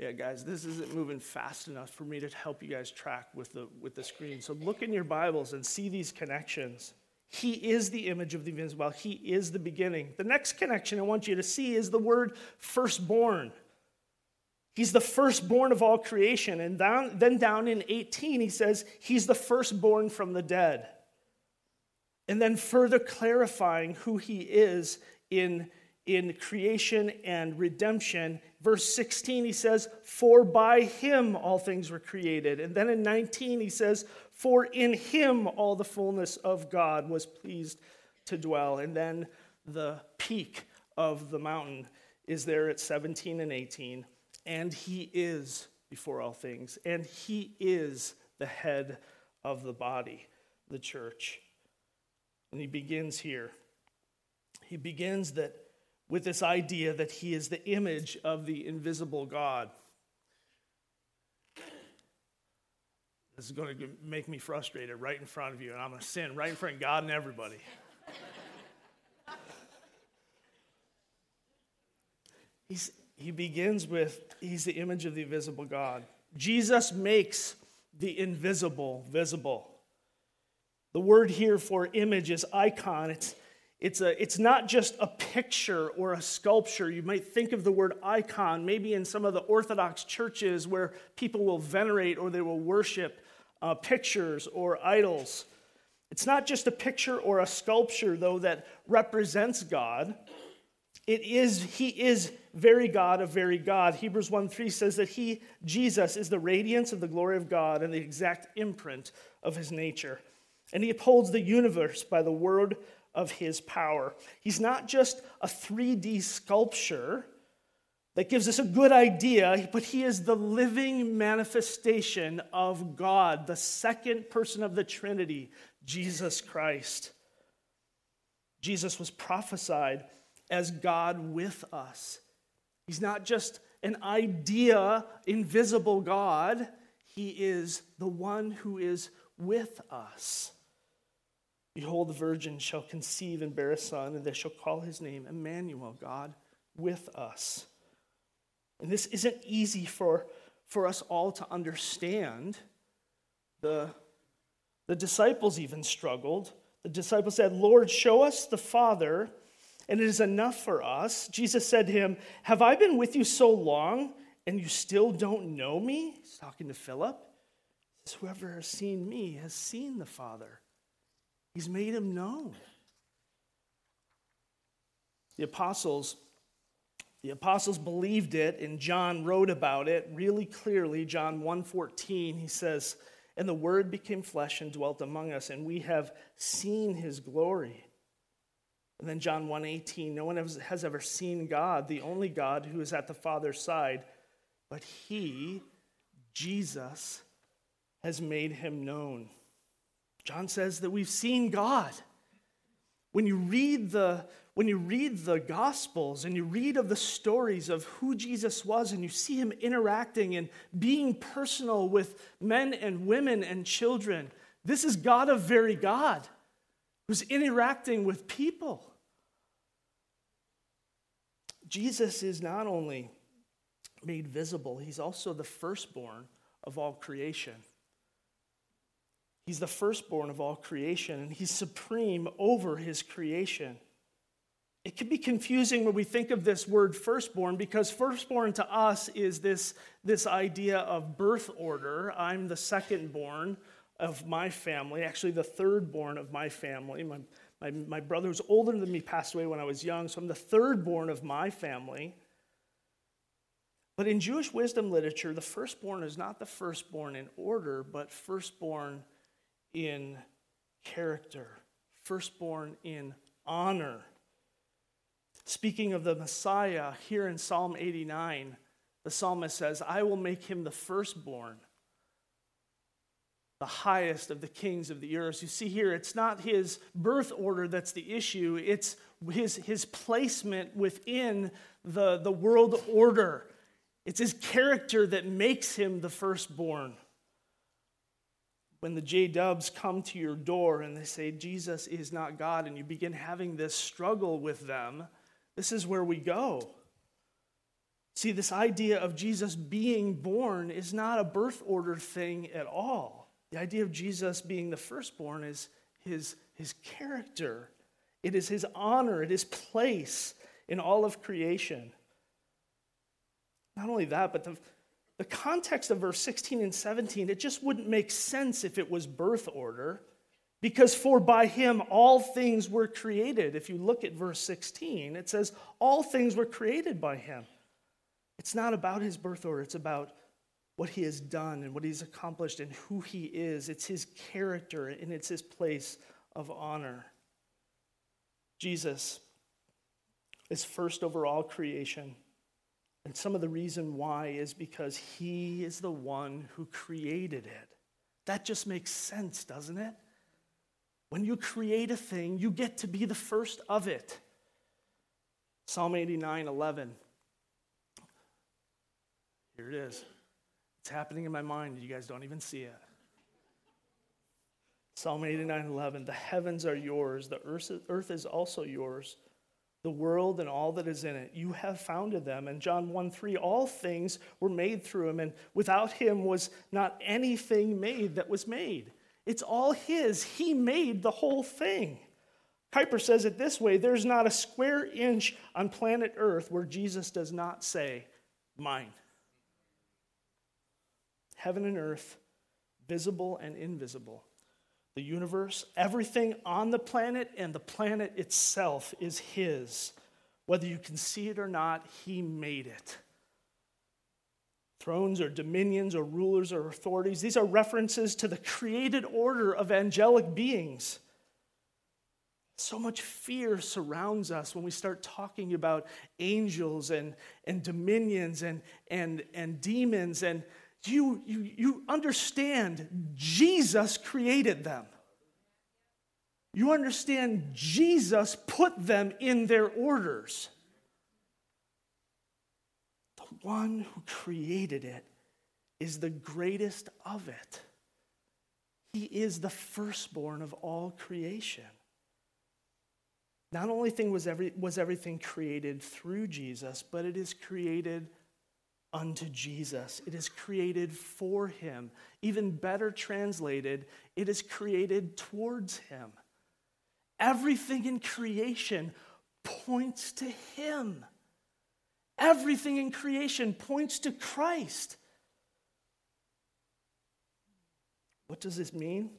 Yeah, 0.00 0.10
guys, 0.10 0.44
this 0.44 0.64
isn't 0.64 0.92
moving 0.92 1.20
fast 1.20 1.68
enough 1.68 1.90
for 1.90 2.02
me 2.02 2.18
to 2.18 2.28
help 2.30 2.64
you 2.64 2.68
guys 2.70 2.90
track 2.90 3.28
with 3.32 3.52
the, 3.52 3.68
with 3.80 3.94
the 3.94 4.02
screen. 4.02 4.40
So 4.40 4.54
look 4.54 4.82
in 4.82 4.92
your 4.92 5.04
Bibles 5.04 5.52
and 5.52 5.64
see 5.64 5.88
these 5.88 6.10
connections. 6.10 6.94
He 7.28 7.52
is 7.52 7.90
the 7.90 8.08
image 8.08 8.34
of 8.34 8.44
the 8.44 8.50
invisible. 8.50 8.90
He 8.90 9.12
is 9.12 9.52
the 9.52 9.60
beginning. 9.60 10.14
The 10.16 10.24
next 10.24 10.54
connection 10.54 10.98
I 10.98 11.02
want 11.02 11.28
you 11.28 11.36
to 11.36 11.44
see 11.44 11.76
is 11.76 11.90
the 11.90 11.98
word 11.98 12.36
firstborn. 12.58 13.52
He's 14.74 14.92
the 14.92 15.00
firstborn 15.00 15.72
of 15.72 15.82
all 15.82 15.98
creation. 15.98 16.60
And 16.60 16.78
down, 16.78 17.18
then 17.18 17.38
down 17.38 17.68
in 17.68 17.82
18, 17.88 18.40
he 18.40 18.48
says, 18.48 18.84
He's 19.00 19.26
the 19.26 19.34
firstborn 19.34 20.08
from 20.08 20.32
the 20.32 20.42
dead. 20.42 20.86
And 22.28 22.40
then 22.40 22.56
further 22.56 23.00
clarifying 23.00 23.94
who 23.94 24.16
he 24.16 24.38
is 24.38 24.98
in, 25.30 25.68
in 26.06 26.34
creation 26.34 27.10
and 27.24 27.58
redemption. 27.58 28.40
Verse 28.60 28.84
16, 28.94 29.44
he 29.44 29.52
says, 29.52 29.88
For 30.04 30.44
by 30.44 30.82
him 30.82 31.34
all 31.34 31.58
things 31.58 31.90
were 31.90 31.98
created. 31.98 32.60
And 32.60 32.72
then 32.72 32.88
in 32.88 33.02
19, 33.02 33.60
he 33.60 33.70
says, 33.70 34.04
For 34.32 34.66
in 34.66 34.94
him 34.94 35.48
all 35.48 35.74
the 35.74 35.84
fullness 35.84 36.36
of 36.36 36.70
God 36.70 37.10
was 37.10 37.26
pleased 37.26 37.80
to 38.26 38.38
dwell. 38.38 38.78
And 38.78 38.94
then 38.96 39.26
the 39.66 40.00
peak 40.18 40.62
of 40.96 41.30
the 41.30 41.38
mountain 41.40 41.88
is 42.28 42.44
there 42.44 42.70
at 42.70 42.78
17 42.78 43.40
and 43.40 43.52
18 43.52 44.06
and 44.46 44.72
he 44.72 45.10
is 45.12 45.68
before 45.88 46.20
all 46.20 46.32
things, 46.32 46.78
and 46.84 47.04
he 47.04 47.52
is 47.60 48.14
the 48.38 48.46
head 48.46 48.98
of 49.44 49.62
the 49.62 49.72
body, 49.72 50.26
the 50.68 50.78
church. 50.78 51.40
And 52.52 52.60
he 52.60 52.66
begins 52.66 53.18
here. 53.18 53.50
He 54.66 54.76
begins 54.76 55.32
that 55.32 55.54
with 56.08 56.24
this 56.24 56.42
idea 56.42 56.92
that 56.94 57.10
he 57.10 57.34
is 57.34 57.48
the 57.48 57.64
image 57.68 58.18
of 58.24 58.46
the 58.46 58.66
invisible 58.66 59.26
God. 59.26 59.70
This 63.36 63.46
is 63.46 63.52
going 63.52 63.78
to 63.78 63.88
make 64.04 64.28
me 64.28 64.38
frustrated 64.38 65.00
right 65.00 65.18
in 65.18 65.26
front 65.26 65.54
of 65.54 65.62
you, 65.62 65.72
and 65.72 65.80
I'm 65.80 65.90
going 65.90 66.00
to 66.00 66.06
sin 66.06 66.36
right 66.36 66.50
in 66.50 66.56
front 66.56 66.74
of 66.74 66.80
God 66.80 67.04
and 67.04 67.12
everybody. 67.12 67.56
He's, 72.68 72.92
he 73.20 73.30
begins 73.30 73.86
with, 73.86 74.34
He's 74.40 74.64
the 74.64 74.72
image 74.72 75.04
of 75.04 75.14
the 75.14 75.22
invisible 75.22 75.64
God. 75.64 76.04
Jesus 76.36 76.92
makes 76.92 77.54
the 77.98 78.18
invisible 78.18 79.04
visible. 79.10 79.70
The 80.92 81.00
word 81.00 81.30
here 81.30 81.58
for 81.58 81.88
image 81.92 82.30
is 82.30 82.46
icon. 82.52 83.10
It's, 83.10 83.34
it's, 83.78 84.00
a, 84.00 84.20
it's 84.20 84.38
not 84.38 84.68
just 84.68 84.94
a 85.00 85.06
picture 85.06 85.88
or 85.90 86.14
a 86.14 86.22
sculpture. 86.22 86.90
You 86.90 87.02
might 87.02 87.32
think 87.32 87.52
of 87.52 87.62
the 87.62 87.72
word 87.72 87.94
icon 88.02 88.64
maybe 88.64 88.94
in 88.94 89.04
some 89.04 89.24
of 89.24 89.34
the 89.34 89.40
Orthodox 89.40 90.04
churches 90.04 90.66
where 90.66 90.92
people 91.16 91.44
will 91.44 91.58
venerate 91.58 92.18
or 92.18 92.30
they 92.30 92.40
will 92.40 92.58
worship 92.58 93.20
uh, 93.62 93.74
pictures 93.74 94.46
or 94.48 94.84
idols. 94.84 95.44
It's 96.10 96.26
not 96.26 96.46
just 96.46 96.66
a 96.66 96.72
picture 96.72 97.18
or 97.18 97.40
a 97.40 97.46
sculpture, 97.46 98.16
though, 98.16 98.38
that 98.40 98.66
represents 98.88 99.62
God. 99.62 100.14
It 101.10 101.24
is, 101.24 101.60
he 101.60 101.88
is 101.88 102.30
very 102.54 102.86
God 102.86 103.20
of 103.20 103.30
very 103.30 103.58
God. 103.58 103.96
Hebrews 103.96 104.30
1 104.30 104.48
3 104.48 104.70
says 104.70 104.94
that 104.94 105.08
he, 105.08 105.42
Jesus, 105.64 106.16
is 106.16 106.28
the 106.28 106.38
radiance 106.38 106.92
of 106.92 107.00
the 107.00 107.08
glory 107.08 107.36
of 107.36 107.50
God 107.50 107.82
and 107.82 107.92
the 107.92 107.98
exact 107.98 108.56
imprint 108.56 109.10
of 109.42 109.56
his 109.56 109.72
nature. 109.72 110.20
And 110.72 110.84
he 110.84 110.90
upholds 110.90 111.32
the 111.32 111.40
universe 111.40 112.04
by 112.04 112.22
the 112.22 112.30
word 112.30 112.76
of 113.12 113.32
his 113.32 113.60
power. 113.60 114.14
He's 114.40 114.60
not 114.60 114.86
just 114.86 115.20
a 115.40 115.48
3D 115.48 116.22
sculpture 116.22 117.26
that 118.14 118.28
gives 118.28 118.46
us 118.46 118.60
a 118.60 118.64
good 118.64 118.92
idea, 118.92 119.68
but 119.72 119.82
he 119.82 120.04
is 120.04 120.22
the 120.22 120.36
living 120.36 121.18
manifestation 121.18 122.40
of 122.52 122.94
God, 122.94 123.48
the 123.48 123.56
second 123.56 124.30
person 124.30 124.62
of 124.62 124.76
the 124.76 124.84
Trinity, 124.84 125.50
Jesus 125.84 126.40
Christ. 126.40 127.10
Jesus 128.60 129.00
was 129.00 129.10
prophesied 129.10 130.04
as 130.50 130.70
God 130.70 131.32
with 131.32 131.64
us. 131.72 132.18
He's 132.86 133.00
not 133.00 133.24
just 133.24 133.60
an 133.82 133.96
idea, 134.02 135.06
invisible 135.26 136.00
God, 136.00 136.68
He 137.06 137.30
is 137.30 137.82
the 137.98 138.08
one 138.08 138.50
who 138.50 138.78
is 138.78 139.10
with 139.38 139.80
us. 139.90 140.52
Behold, 141.74 142.08
the 142.08 142.14
virgin 142.14 142.58
shall 142.58 142.82
conceive 142.82 143.42
and 143.42 143.54
bear 143.54 143.70
a 143.70 143.76
son, 143.76 144.16
and 144.16 144.24
they 144.24 144.32
shall 144.32 144.50
call 144.50 144.80
his 144.80 145.00
name 145.00 145.26
Emmanuel, 145.28 145.96
God 146.00 146.34
with 146.76 147.08
us. 147.14 147.66
And 148.80 148.90
this 148.90 149.06
isn't 149.06 149.36
easy 149.44 149.84
for, 149.84 150.26
for 150.66 150.86
us 150.86 151.02
all 151.02 151.30
to 151.32 151.46
understand. 151.50 152.58
The, 153.60 153.90
the 154.88 154.96
disciples 154.96 155.58
even 155.60 155.82
struggled. 155.82 156.52
The 156.82 156.88
disciples 156.88 157.36
said, 157.36 157.52
Lord, 157.52 157.90
show 157.90 158.22
us 158.22 158.46
the 158.46 158.58
Father, 158.58 159.30
and 159.90 160.00
it 160.00 160.06
is 160.06 160.20
enough 160.20 160.64
for 160.64 160.82
us. 160.84 161.26
Jesus 161.28 161.68
said 161.68 161.88
to 161.88 161.92
him, 161.92 162.16
Have 162.44 162.62
I 162.62 162.76
been 162.76 162.96
with 162.96 163.16
you 163.16 163.24
so 163.24 163.50
long, 163.50 164.14
and 164.46 164.60
you 164.60 164.68
still 164.68 165.10
don't 165.10 165.56
know 165.56 165.80
me? 165.80 166.14
He's 166.20 166.38
talking 166.38 166.68
to 166.68 166.74
Philip. 166.74 167.20
Whoever 168.20 168.54
has 168.54 168.66
seen 168.66 169.08
me 169.08 169.38
has 169.42 169.52
seen 169.52 169.98
the 169.98 170.06
Father. 170.06 170.60
He's 171.54 171.68
made 171.68 171.94
him 171.94 172.14
known. 172.14 172.54
The 175.36 175.44
apostles 175.44 176.16
the 177.22 177.30
apostles 177.30 177.78
believed 177.78 178.34
it 178.34 178.60
and 178.60 178.78
John 178.78 179.24
wrote 179.24 179.50
about 179.50 179.88
it 179.88 180.08
really 180.14 180.46
clearly. 180.46 181.04
John 181.04 181.42
1:14 181.42 182.38
he 182.38 182.46
says, 182.46 182.96
"And 183.36 183.46
the 183.46 183.52
word 183.52 183.90
became 183.90 184.22
flesh 184.22 184.62
and 184.62 184.72
dwelt 184.72 185.02
among 185.02 185.30
us 185.30 185.50
and 185.50 185.66
we 185.66 185.80
have 185.80 186.16
seen 186.36 186.94
his 186.94 187.20
glory." 187.20 187.89
And 189.00 189.08
then 189.08 189.18
John 189.18 189.48
1:18, 189.48 190.14
"No 190.14 190.26
one 190.26 190.36
has 190.36 190.84
ever 190.84 191.00
seen 191.00 191.46
God, 191.46 191.88
the 191.88 192.02
only 192.02 192.28
God 192.28 192.66
who 192.66 192.80
is 192.80 192.92
at 192.92 193.06
the 193.06 193.14
Father's 193.14 193.60
side, 193.60 194.04
but 194.68 194.84
he, 194.84 195.62
Jesus, 196.34 197.22
has 198.04 198.20
made 198.20 198.52
him 198.52 198.84
known." 198.84 199.30
John 200.24 200.48
says 200.48 200.80
that 200.80 200.90
we've 200.90 201.08
seen 201.08 201.50
God. 201.50 201.94
When 203.12 203.26
you 203.26 203.36
read 203.36 203.90
the 203.90 204.28
when 204.54 204.68
you 204.68 204.76
read 204.76 205.24
the 205.24 205.40
gospels 205.40 206.26
and 206.26 206.36
you 206.36 206.44
read 206.44 206.76
of 206.76 206.90
the 206.90 206.96
stories 206.96 207.70
of 207.70 207.84
who 207.84 208.14
Jesus 208.14 208.64
was 208.64 208.92
and 208.92 209.02
you 209.02 209.08
see 209.08 209.36
him 209.36 209.52
interacting 209.52 210.36
and 210.36 210.50
being 210.78 211.14
personal 211.14 211.88
with 211.88 212.20
men 212.40 212.74
and 212.74 213.06
women 213.06 213.42
and 213.42 213.64
children, 213.64 214.30
this 214.64 214.84
is 214.84 214.96
God 214.96 215.30
of 215.30 215.40
very 215.40 215.76
God 215.76 216.28
who's 217.08 217.22
interacting 217.22 218.04
with 218.04 218.28
people. 218.28 218.89
Jesus 221.70 222.22
is 222.22 222.42
not 222.42 222.66
only 222.66 223.10
made 224.04 224.26
visible, 224.26 224.78
he's 224.78 224.98
also 224.98 225.32
the 225.32 225.44
firstborn 225.44 226.26
of 226.64 226.76
all 226.76 226.92
creation. 226.92 227.54
He's 229.46 229.60
the 229.60 229.66
firstborn 229.66 230.30
of 230.30 230.40
all 230.40 230.56
creation, 230.56 231.20
and 231.20 231.32
he's 231.32 231.50
supreme 231.50 232.28
over 232.38 232.76
his 232.76 233.02
creation. 233.02 233.78
It 234.84 234.96
can 234.96 235.08
be 235.08 235.18
confusing 235.18 235.84
when 235.84 235.94
we 235.94 236.04
think 236.04 236.30
of 236.30 236.44
this 236.44 236.66
word 236.66 236.96
firstborn 236.96 237.56
because 237.56 237.90
firstborn 237.90 238.52
to 238.54 238.72
us 238.72 239.08
is 239.10 239.40
this, 239.40 239.74
this 240.04 240.26
idea 240.26 240.78
of 240.78 241.16
birth 241.18 241.50
order. 241.56 242.12
I'm 242.16 242.48
the 242.48 242.54
secondborn 242.54 243.56
of 243.98 244.26
my 244.26 244.48
family, 244.48 245.02
actually, 245.02 245.32
the 245.32 245.44
thirdborn 245.44 246.18
of 246.18 246.32
my 246.32 246.48
family. 246.48 247.04
My, 247.04 247.18
my, 247.60 247.70
my 247.70 248.00
brother 248.00 248.28
was 248.28 248.40
older 248.48 248.72
than 248.72 248.90
me, 248.90 249.00
passed 249.00 249.34
away 249.34 249.46
when 249.46 249.60
I 249.60 249.64
was 249.64 249.84
young, 249.84 250.08
so 250.08 250.20
I'm 250.20 250.28
the 250.28 250.34
third 250.34 250.84
born 250.84 251.10
of 251.10 251.22
my 251.22 251.50
family. 251.50 252.14
But 253.96 254.08
in 254.08 254.18
Jewish 254.18 254.52
wisdom 254.52 254.90
literature, 254.90 255.34
the 255.34 255.42
firstborn 255.42 256.02
is 256.02 256.16
not 256.16 256.38
the 256.38 256.46
firstborn 256.46 257.16
in 257.16 257.28
order, 257.36 257.82
but 257.82 258.10
firstborn 258.10 259.04
in 259.74 260.16
character, 260.84 261.48
firstborn 262.04 262.76
in 262.82 263.14
honor. 263.46 264.00
Speaking 265.44 265.92
of 265.92 266.04
the 266.04 266.14
Messiah, 266.14 266.92
here 267.08 267.28
in 267.28 267.36
Psalm 267.36 267.76
89, 267.78 268.56
the 269.04 269.10
psalmist 269.10 269.56
says, 269.56 269.82
I 269.86 270.02
will 270.02 270.16
make 270.16 270.44
him 270.44 270.64
the 270.64 270.70
firstborn, 270.70 271.58
the 273.60 273.66
highest 273.66 274.30
of 274.30 274.40
the 274.40 274.48
kings 274.48 274.90
of 274.90 275.00
the 275.00 275.16
earth. 275.16 275.42
You 275.42 275.48
see 275.48 275.68
here, 275.68 275.92
it's 275.92 276.14
not 276.14 276.40
his 276.40 276.80
birth 276.94 277.32
order 277.36 277.68
that's 277.68 277.92
the 277.92 278.12
issue, 278.12 278.58
it's 278.62 278.96
his, 279.30 279.56
his 279.56 279.84
placement 279.84 280.74
within 280.74 281.52
the, 281.84 282.18
the 282.18 282.32
world 282.32 282.82
order. 282.88 283.46
It's 284.06 284.18
his 284.18 284.32
character 284.32 285.06
that 285.06 285.26
makes 285.26 285.76
him 285.76 286.00
the 286.00 286.08
firstborn 286.08 286.94
when 288.80 288.94
the 288.94 289.02
J 289.02 289.28
Dubs 289.28 289.68
come 289.68 290.02
to 290.04 290.18
your 290.18 290.34
door 290.34 290.80
and 290.80 290.96
they 290.96 291.04
say, 291.04 291.30
Jesus 291.30 291.86
is 291.86 292.12
not 292.12 292.38
God, 292.38 292.66
and 292.66 292.76
you 292.76 292.84
begin 292.84 293.12
having 293.12 293.56
this 293.56 293.74
struggle 293.74 294.40
with 294.40 294.66
them, 294.66 295.06
this 295.54 295.70
is 295.70 295.86
where 295.86 296.04
we 296.04 296.16
go. 296.16 296.66
See, 298.14 298.32
this 298.32 298.52
idea 298.52 298.98
of 298.98 299.14
Jesus 299.14 299.54
being 299.54 300.14
born 300.14 300.70
is 300.70 300.92
not 300.92 301.20
a 301.20 301.24
birth 301.24 301.62
order 301.64 301.96
thing 301.96 302.50
at 302.52 302.66
all. 302.66 303.19
The 303.50 303.58
idea 303.58 303.82
of 303.82 303.92
Jesus 303.92 304.40
being 304.40 304.70
the 304.70 304.76
firstborn 304.76 305.44
is 305.44 305.68
his, 306.00 306.36
his 306.54 306.74
character, 306.82 307.70
it 308.22 308.34
is 308.34 308.48
his 308.48 308.66
honor, 308.74 309.22
it 309.22 309.30
is 309.30 309.44
place 309.44 310.34
in 310.68 310.78
all 310.80 311.04
of 311.04 311.22
creation. 311.22 311.92
Not 313.76 313.88
only 313.88 314.04
that, 314.06 314.32
but 314.32 314.44
the 314.44 314.56
the 315.20 315.24
context 315.26 315.90
of 315.90 315.98
verse 315.98 316.18
16 316.18 316.62
and 316.62 316.74
17, 316.74 317.28
it 317.28 317.38
just 317.38 317.62
wouldn't 317.62 317.86
make 317.86 318.10
sense 318.10 318.64
if 318.64 318.78
it 318.78 318.90
was 318.90 319.06
birth 319.06 319.50
order, 319.52 320.00
because 320.62 320.94
for 320.94 321.20
by 321.20 321.44
him 321.44 321.82
all 321.90 322.20
things 322.20 322.70
were 322.70 322.88
created. 322.88 323.54
If 323.54 323.68
you 323.68 323.76
look 323.76 324.02
at 324.02 324.14
verse 324.14 324.40
16, 324.40 325.16
it 325.16 325.28
says, 325.28 325.52
All 325.78 326.02
things 326.02 326.36
were 326.36 326.46
created 326.46 327.02
by 327.02 327.16
him. 327.16 327.44
It's 328.38 328.54
not 328.54 328.72
about 328.72 329.02
his 329.02 329.18
birth 329.18 329.44
order, 329.44 329.60
it's 329.60 329.74
about 329.74 330.10
what 330.80 330.88
he 330.88 331.02
has 331.02 331.20
done 331.20 331.62
and 331.62 331.74
what 331.74 331.84
he's 331.84 332.00
accomplished 332.00 332.58
and 332.58 332.72
who 332.72 333.02
he 333.02 333.24
is. 333.24 333.68
It's 333.68 333.84
his 333.84 334.06
character 334.32 334.88
and 334.88 335.12
it's 335.12 335.28
his 335.28 335.42
place 335.42 335.98
of 336.34 336.50
honor. 336.50 337.04
Jesus 338.58 339.20
is 340.48 340.64
first 340.64 341.02
over 341.02 341.26
all 341.26 341.42
creation. 341.42 342.16
And 343.04 343.14
some 343.14 343.34
of 343.34 343.42
the 343.42 343.48
reason 343.50 343.98
why 343.98 344.28
is 344.28 344.54
because 344.54 344.96
he 344.96 345.66
is 345.66 345.80
the 345.80 345.90
one 345.90 346.48
who 346.54 346.64
created 346.64 347.44
it. 347.44 347.76
That 348.24 348.46
just 348.46 348.66
makes 348.66 348.90
sense, 348.90 349.44
doesn't 349.44 349.76
it? 349.76 349.92
When 351.10 351.26
you 351.26 351.36
create 351.36 351.90
a 351.90 351.96
thing, 351.98 352.38
you 352.38 352.50
get 352.50 352.78
to 352.78 352.86
be 352.86 353.04
the 353.04 353.14
first 353.14 353.60
of 353.68 353.86
it. 353.86 354.18
Psalm 355.66 355.94
89 355.94 356.48
11. 356.48 356.94
Here 359.58 359.68
it 359.68 359.74
is. 359.74 360.06
It's 360.80 360.90
happening 360.90 361.24
in 361.24 361.32
my 361.32 361.42
mind. 361.42 361.78
You 361.78 361.88
guys 361.88 362.06
don't 362.06 362.24
even 362.24 362.40
see 362.40 362.62
it. 362.62 362.74
Psalm 364.94 365.24
89 365.24 365.66
11. 365.66 366.04
The 366.04 366.12
heavens 366.12 366.66
are 366.66 366.76
yours, 366.76 367.28
the 367.28 367.40
earth 367.88 368.10
is 368.10 368.26
also 368.26 368.64
yours, 368.64 369.16
the 369.82 369.90
world 369.90 370.40
and 370.40 370.48
all 370.48 370.72
that 370.72 370.86
is 370.86 371.04
in 371.04 371.16
it. 371.16 371.30
You 371.34 371.52
have 371.52 371.80
founded 371.80 372.24
them. 372.24 372.48
And 372.48 372.60
John 372.60 372.90
1 372.90 373.10
3. 373.10 373.36
All 373.36 373.66
things 373.66 374.18
were 374.40 374.50
made 374.50 374.84
through 374.84 375.08
him, 375.08 375.20
and 375.20 375.32
without 375.54 375.90
him 375.92 376.24
was 376.24 376.50
not 376.70 377.00
anything 377.02 377.80
made 377.80 378.16
that 378.16 378.28
was 378.28 378.46
made. 378.46 378.92
It's 379.26 379.42
all 379.42 379.72
his. 379.72 380.22
He 380.22 380.52
made 380.52 381.02
the 381.02 381.10
whole 381.10 381.42
thing. 381.42 381.98
Kuyper 382.72 383.00
says 383.00 383.24
it 383.24 383.38
this 383.38 383.60
way 383.60 383.78
there's 383.78 384.04
not 384.04 384.26
a 384.26 384.30
square 384.30 384.84
inch 384.84 385.36
on 385.54 385.68
planet 385.68 386.14
Earth 386.16 386.50
where 386.50 386.64
Jesus 386.64 387.10
does 387.10 387.32
not 387.32 387.64
say, 387.64 388.04
Mine. 388.58 388.92
Heaven 391.40 391.64
and 391.64 391.78
earth, 391.78 392.18
visible 392.86 393.38
and 393.38 393.56
invisible. 393.56 394.24
The 394.94 395.00
universe, 395.00 395.64
everything 395.74 396.34
on 396.44 396.68
the 396.68 396.78
planet 396.78 397.30
and 397.38 397.54
the 397.54 397.58
planet 397.58 398.12
itself 398.16 398.94
is 399.00 399.18
His. 399.20 399.94
Whether 400.44 400.66
you 400.66 400.76
can 400.76 400.98
see 400.98 401.30
it 401.30 401.38
or 401.38 401.48
not, 401.48 401.86
He 402.04 402.20
made 402.20 402.66
it. 402.66 402.98
Thrones 404.80 405.18
or 405.18 405.30
dominions 405.30 405.94
or 405.94 406.04
rulers 406.04 406.52
or 406.52 406.68
authorities, 406.68 407.22
these 407.22 407.38
are 407.38 407.46
references 407.46 408.14
to 408.16 408.28
the 408.28 408.36
created 408.36 409.06
order 409.06 409.50
of 409.50 409.72
angelic 409.72 410.34
beings. 410.34 410.98
So 412.58 412.78
much 412.78 413.00
fear 413.00 413.58
surrounds 413.62 414.30
us 414.30 414.54
when 414.54 414.62
we 414.62 414.70
start 414.70 415.02
talking 415.02 415.54
about 415.54 415.86
angels 416.18 416.90
and, 416.90 417.14
and 417.44 417.62
dominions 417.62 418.42
and, 418.42 418.60
and, 418.90 419.22
and 419.32 419.58
demons. 419.62 420.22
And 420.22 420.42
you, 420.86 421.22
you, 421.26 421.50
you 421.56 421.82
understand 421.88 422.88
Jesus 423.14 423.96
created 423.96 424.64
them. 424.64 424.86
You 426.54 426.72
understand 426.72 427.50
Jesus 427.52 428.36
put 428.46 428.72
them 428.76 429.12
in 429.20 429.46
their 429.46 429.68
orders. 429.68 430.48
The 433.16 433.24
one 433.42 433.86
who 433.94 434.02
created 434.06 434.84
it 434.84 435.04
is 435.78 435.98
the 435.98 436.10
greatest 436.10 436.88
of 437.04 437.28
it. 437.28 437.60
He 438.92 439.04
is 439.04 439.40
the 439.40 439.50
firstborn 439.50 440.42
of 440.42 440.52
all 440.54 440.90
creation. 440.90 441.64
Not 443.52 443.68
only 443.68 443.90
thing 443.90 444.10
was, 444.10 444.26
every, 444.26 444.52
was 444.58 444.78
everything 444.78 445.18
created 445.18 445.82
through 445.82 446.28
Jesus, 446.28 446.82
but 446.82 447.04
it 447.04 447.16
is 447.16 447.34
created 447.34 448.08
unto 448.92 449.26
Jesus. 449.26 450.02
It 450.06 450.14
is 450.14 450.28
created 450.28 450.96
for 450.96 451.48
him. 451.48 451.90
Even 452.22 452.50
better 452.50 452.90
translated, 452.90 453.86
it 454.16 454.28
is 454.28 454.42
created 454.42 455.16
towards 455.16 455.78
him. 455.78 456.12
Everything 457.18 457.84
in 457.84 458.00
creation 458.00 458.92
points 459.44 460.12
to 460.12 460.26
him. 460.56 461.04
Everything 462.18 462.76
in 462.76 462.90
creation 462.90 463.54
points 463.54 464.00
to 464.00 464.12
Christ. 464.12 464.96
What 468.26 468.40
does 468.40 468.56
this 468.56 468.72
mean? 468.72 469.10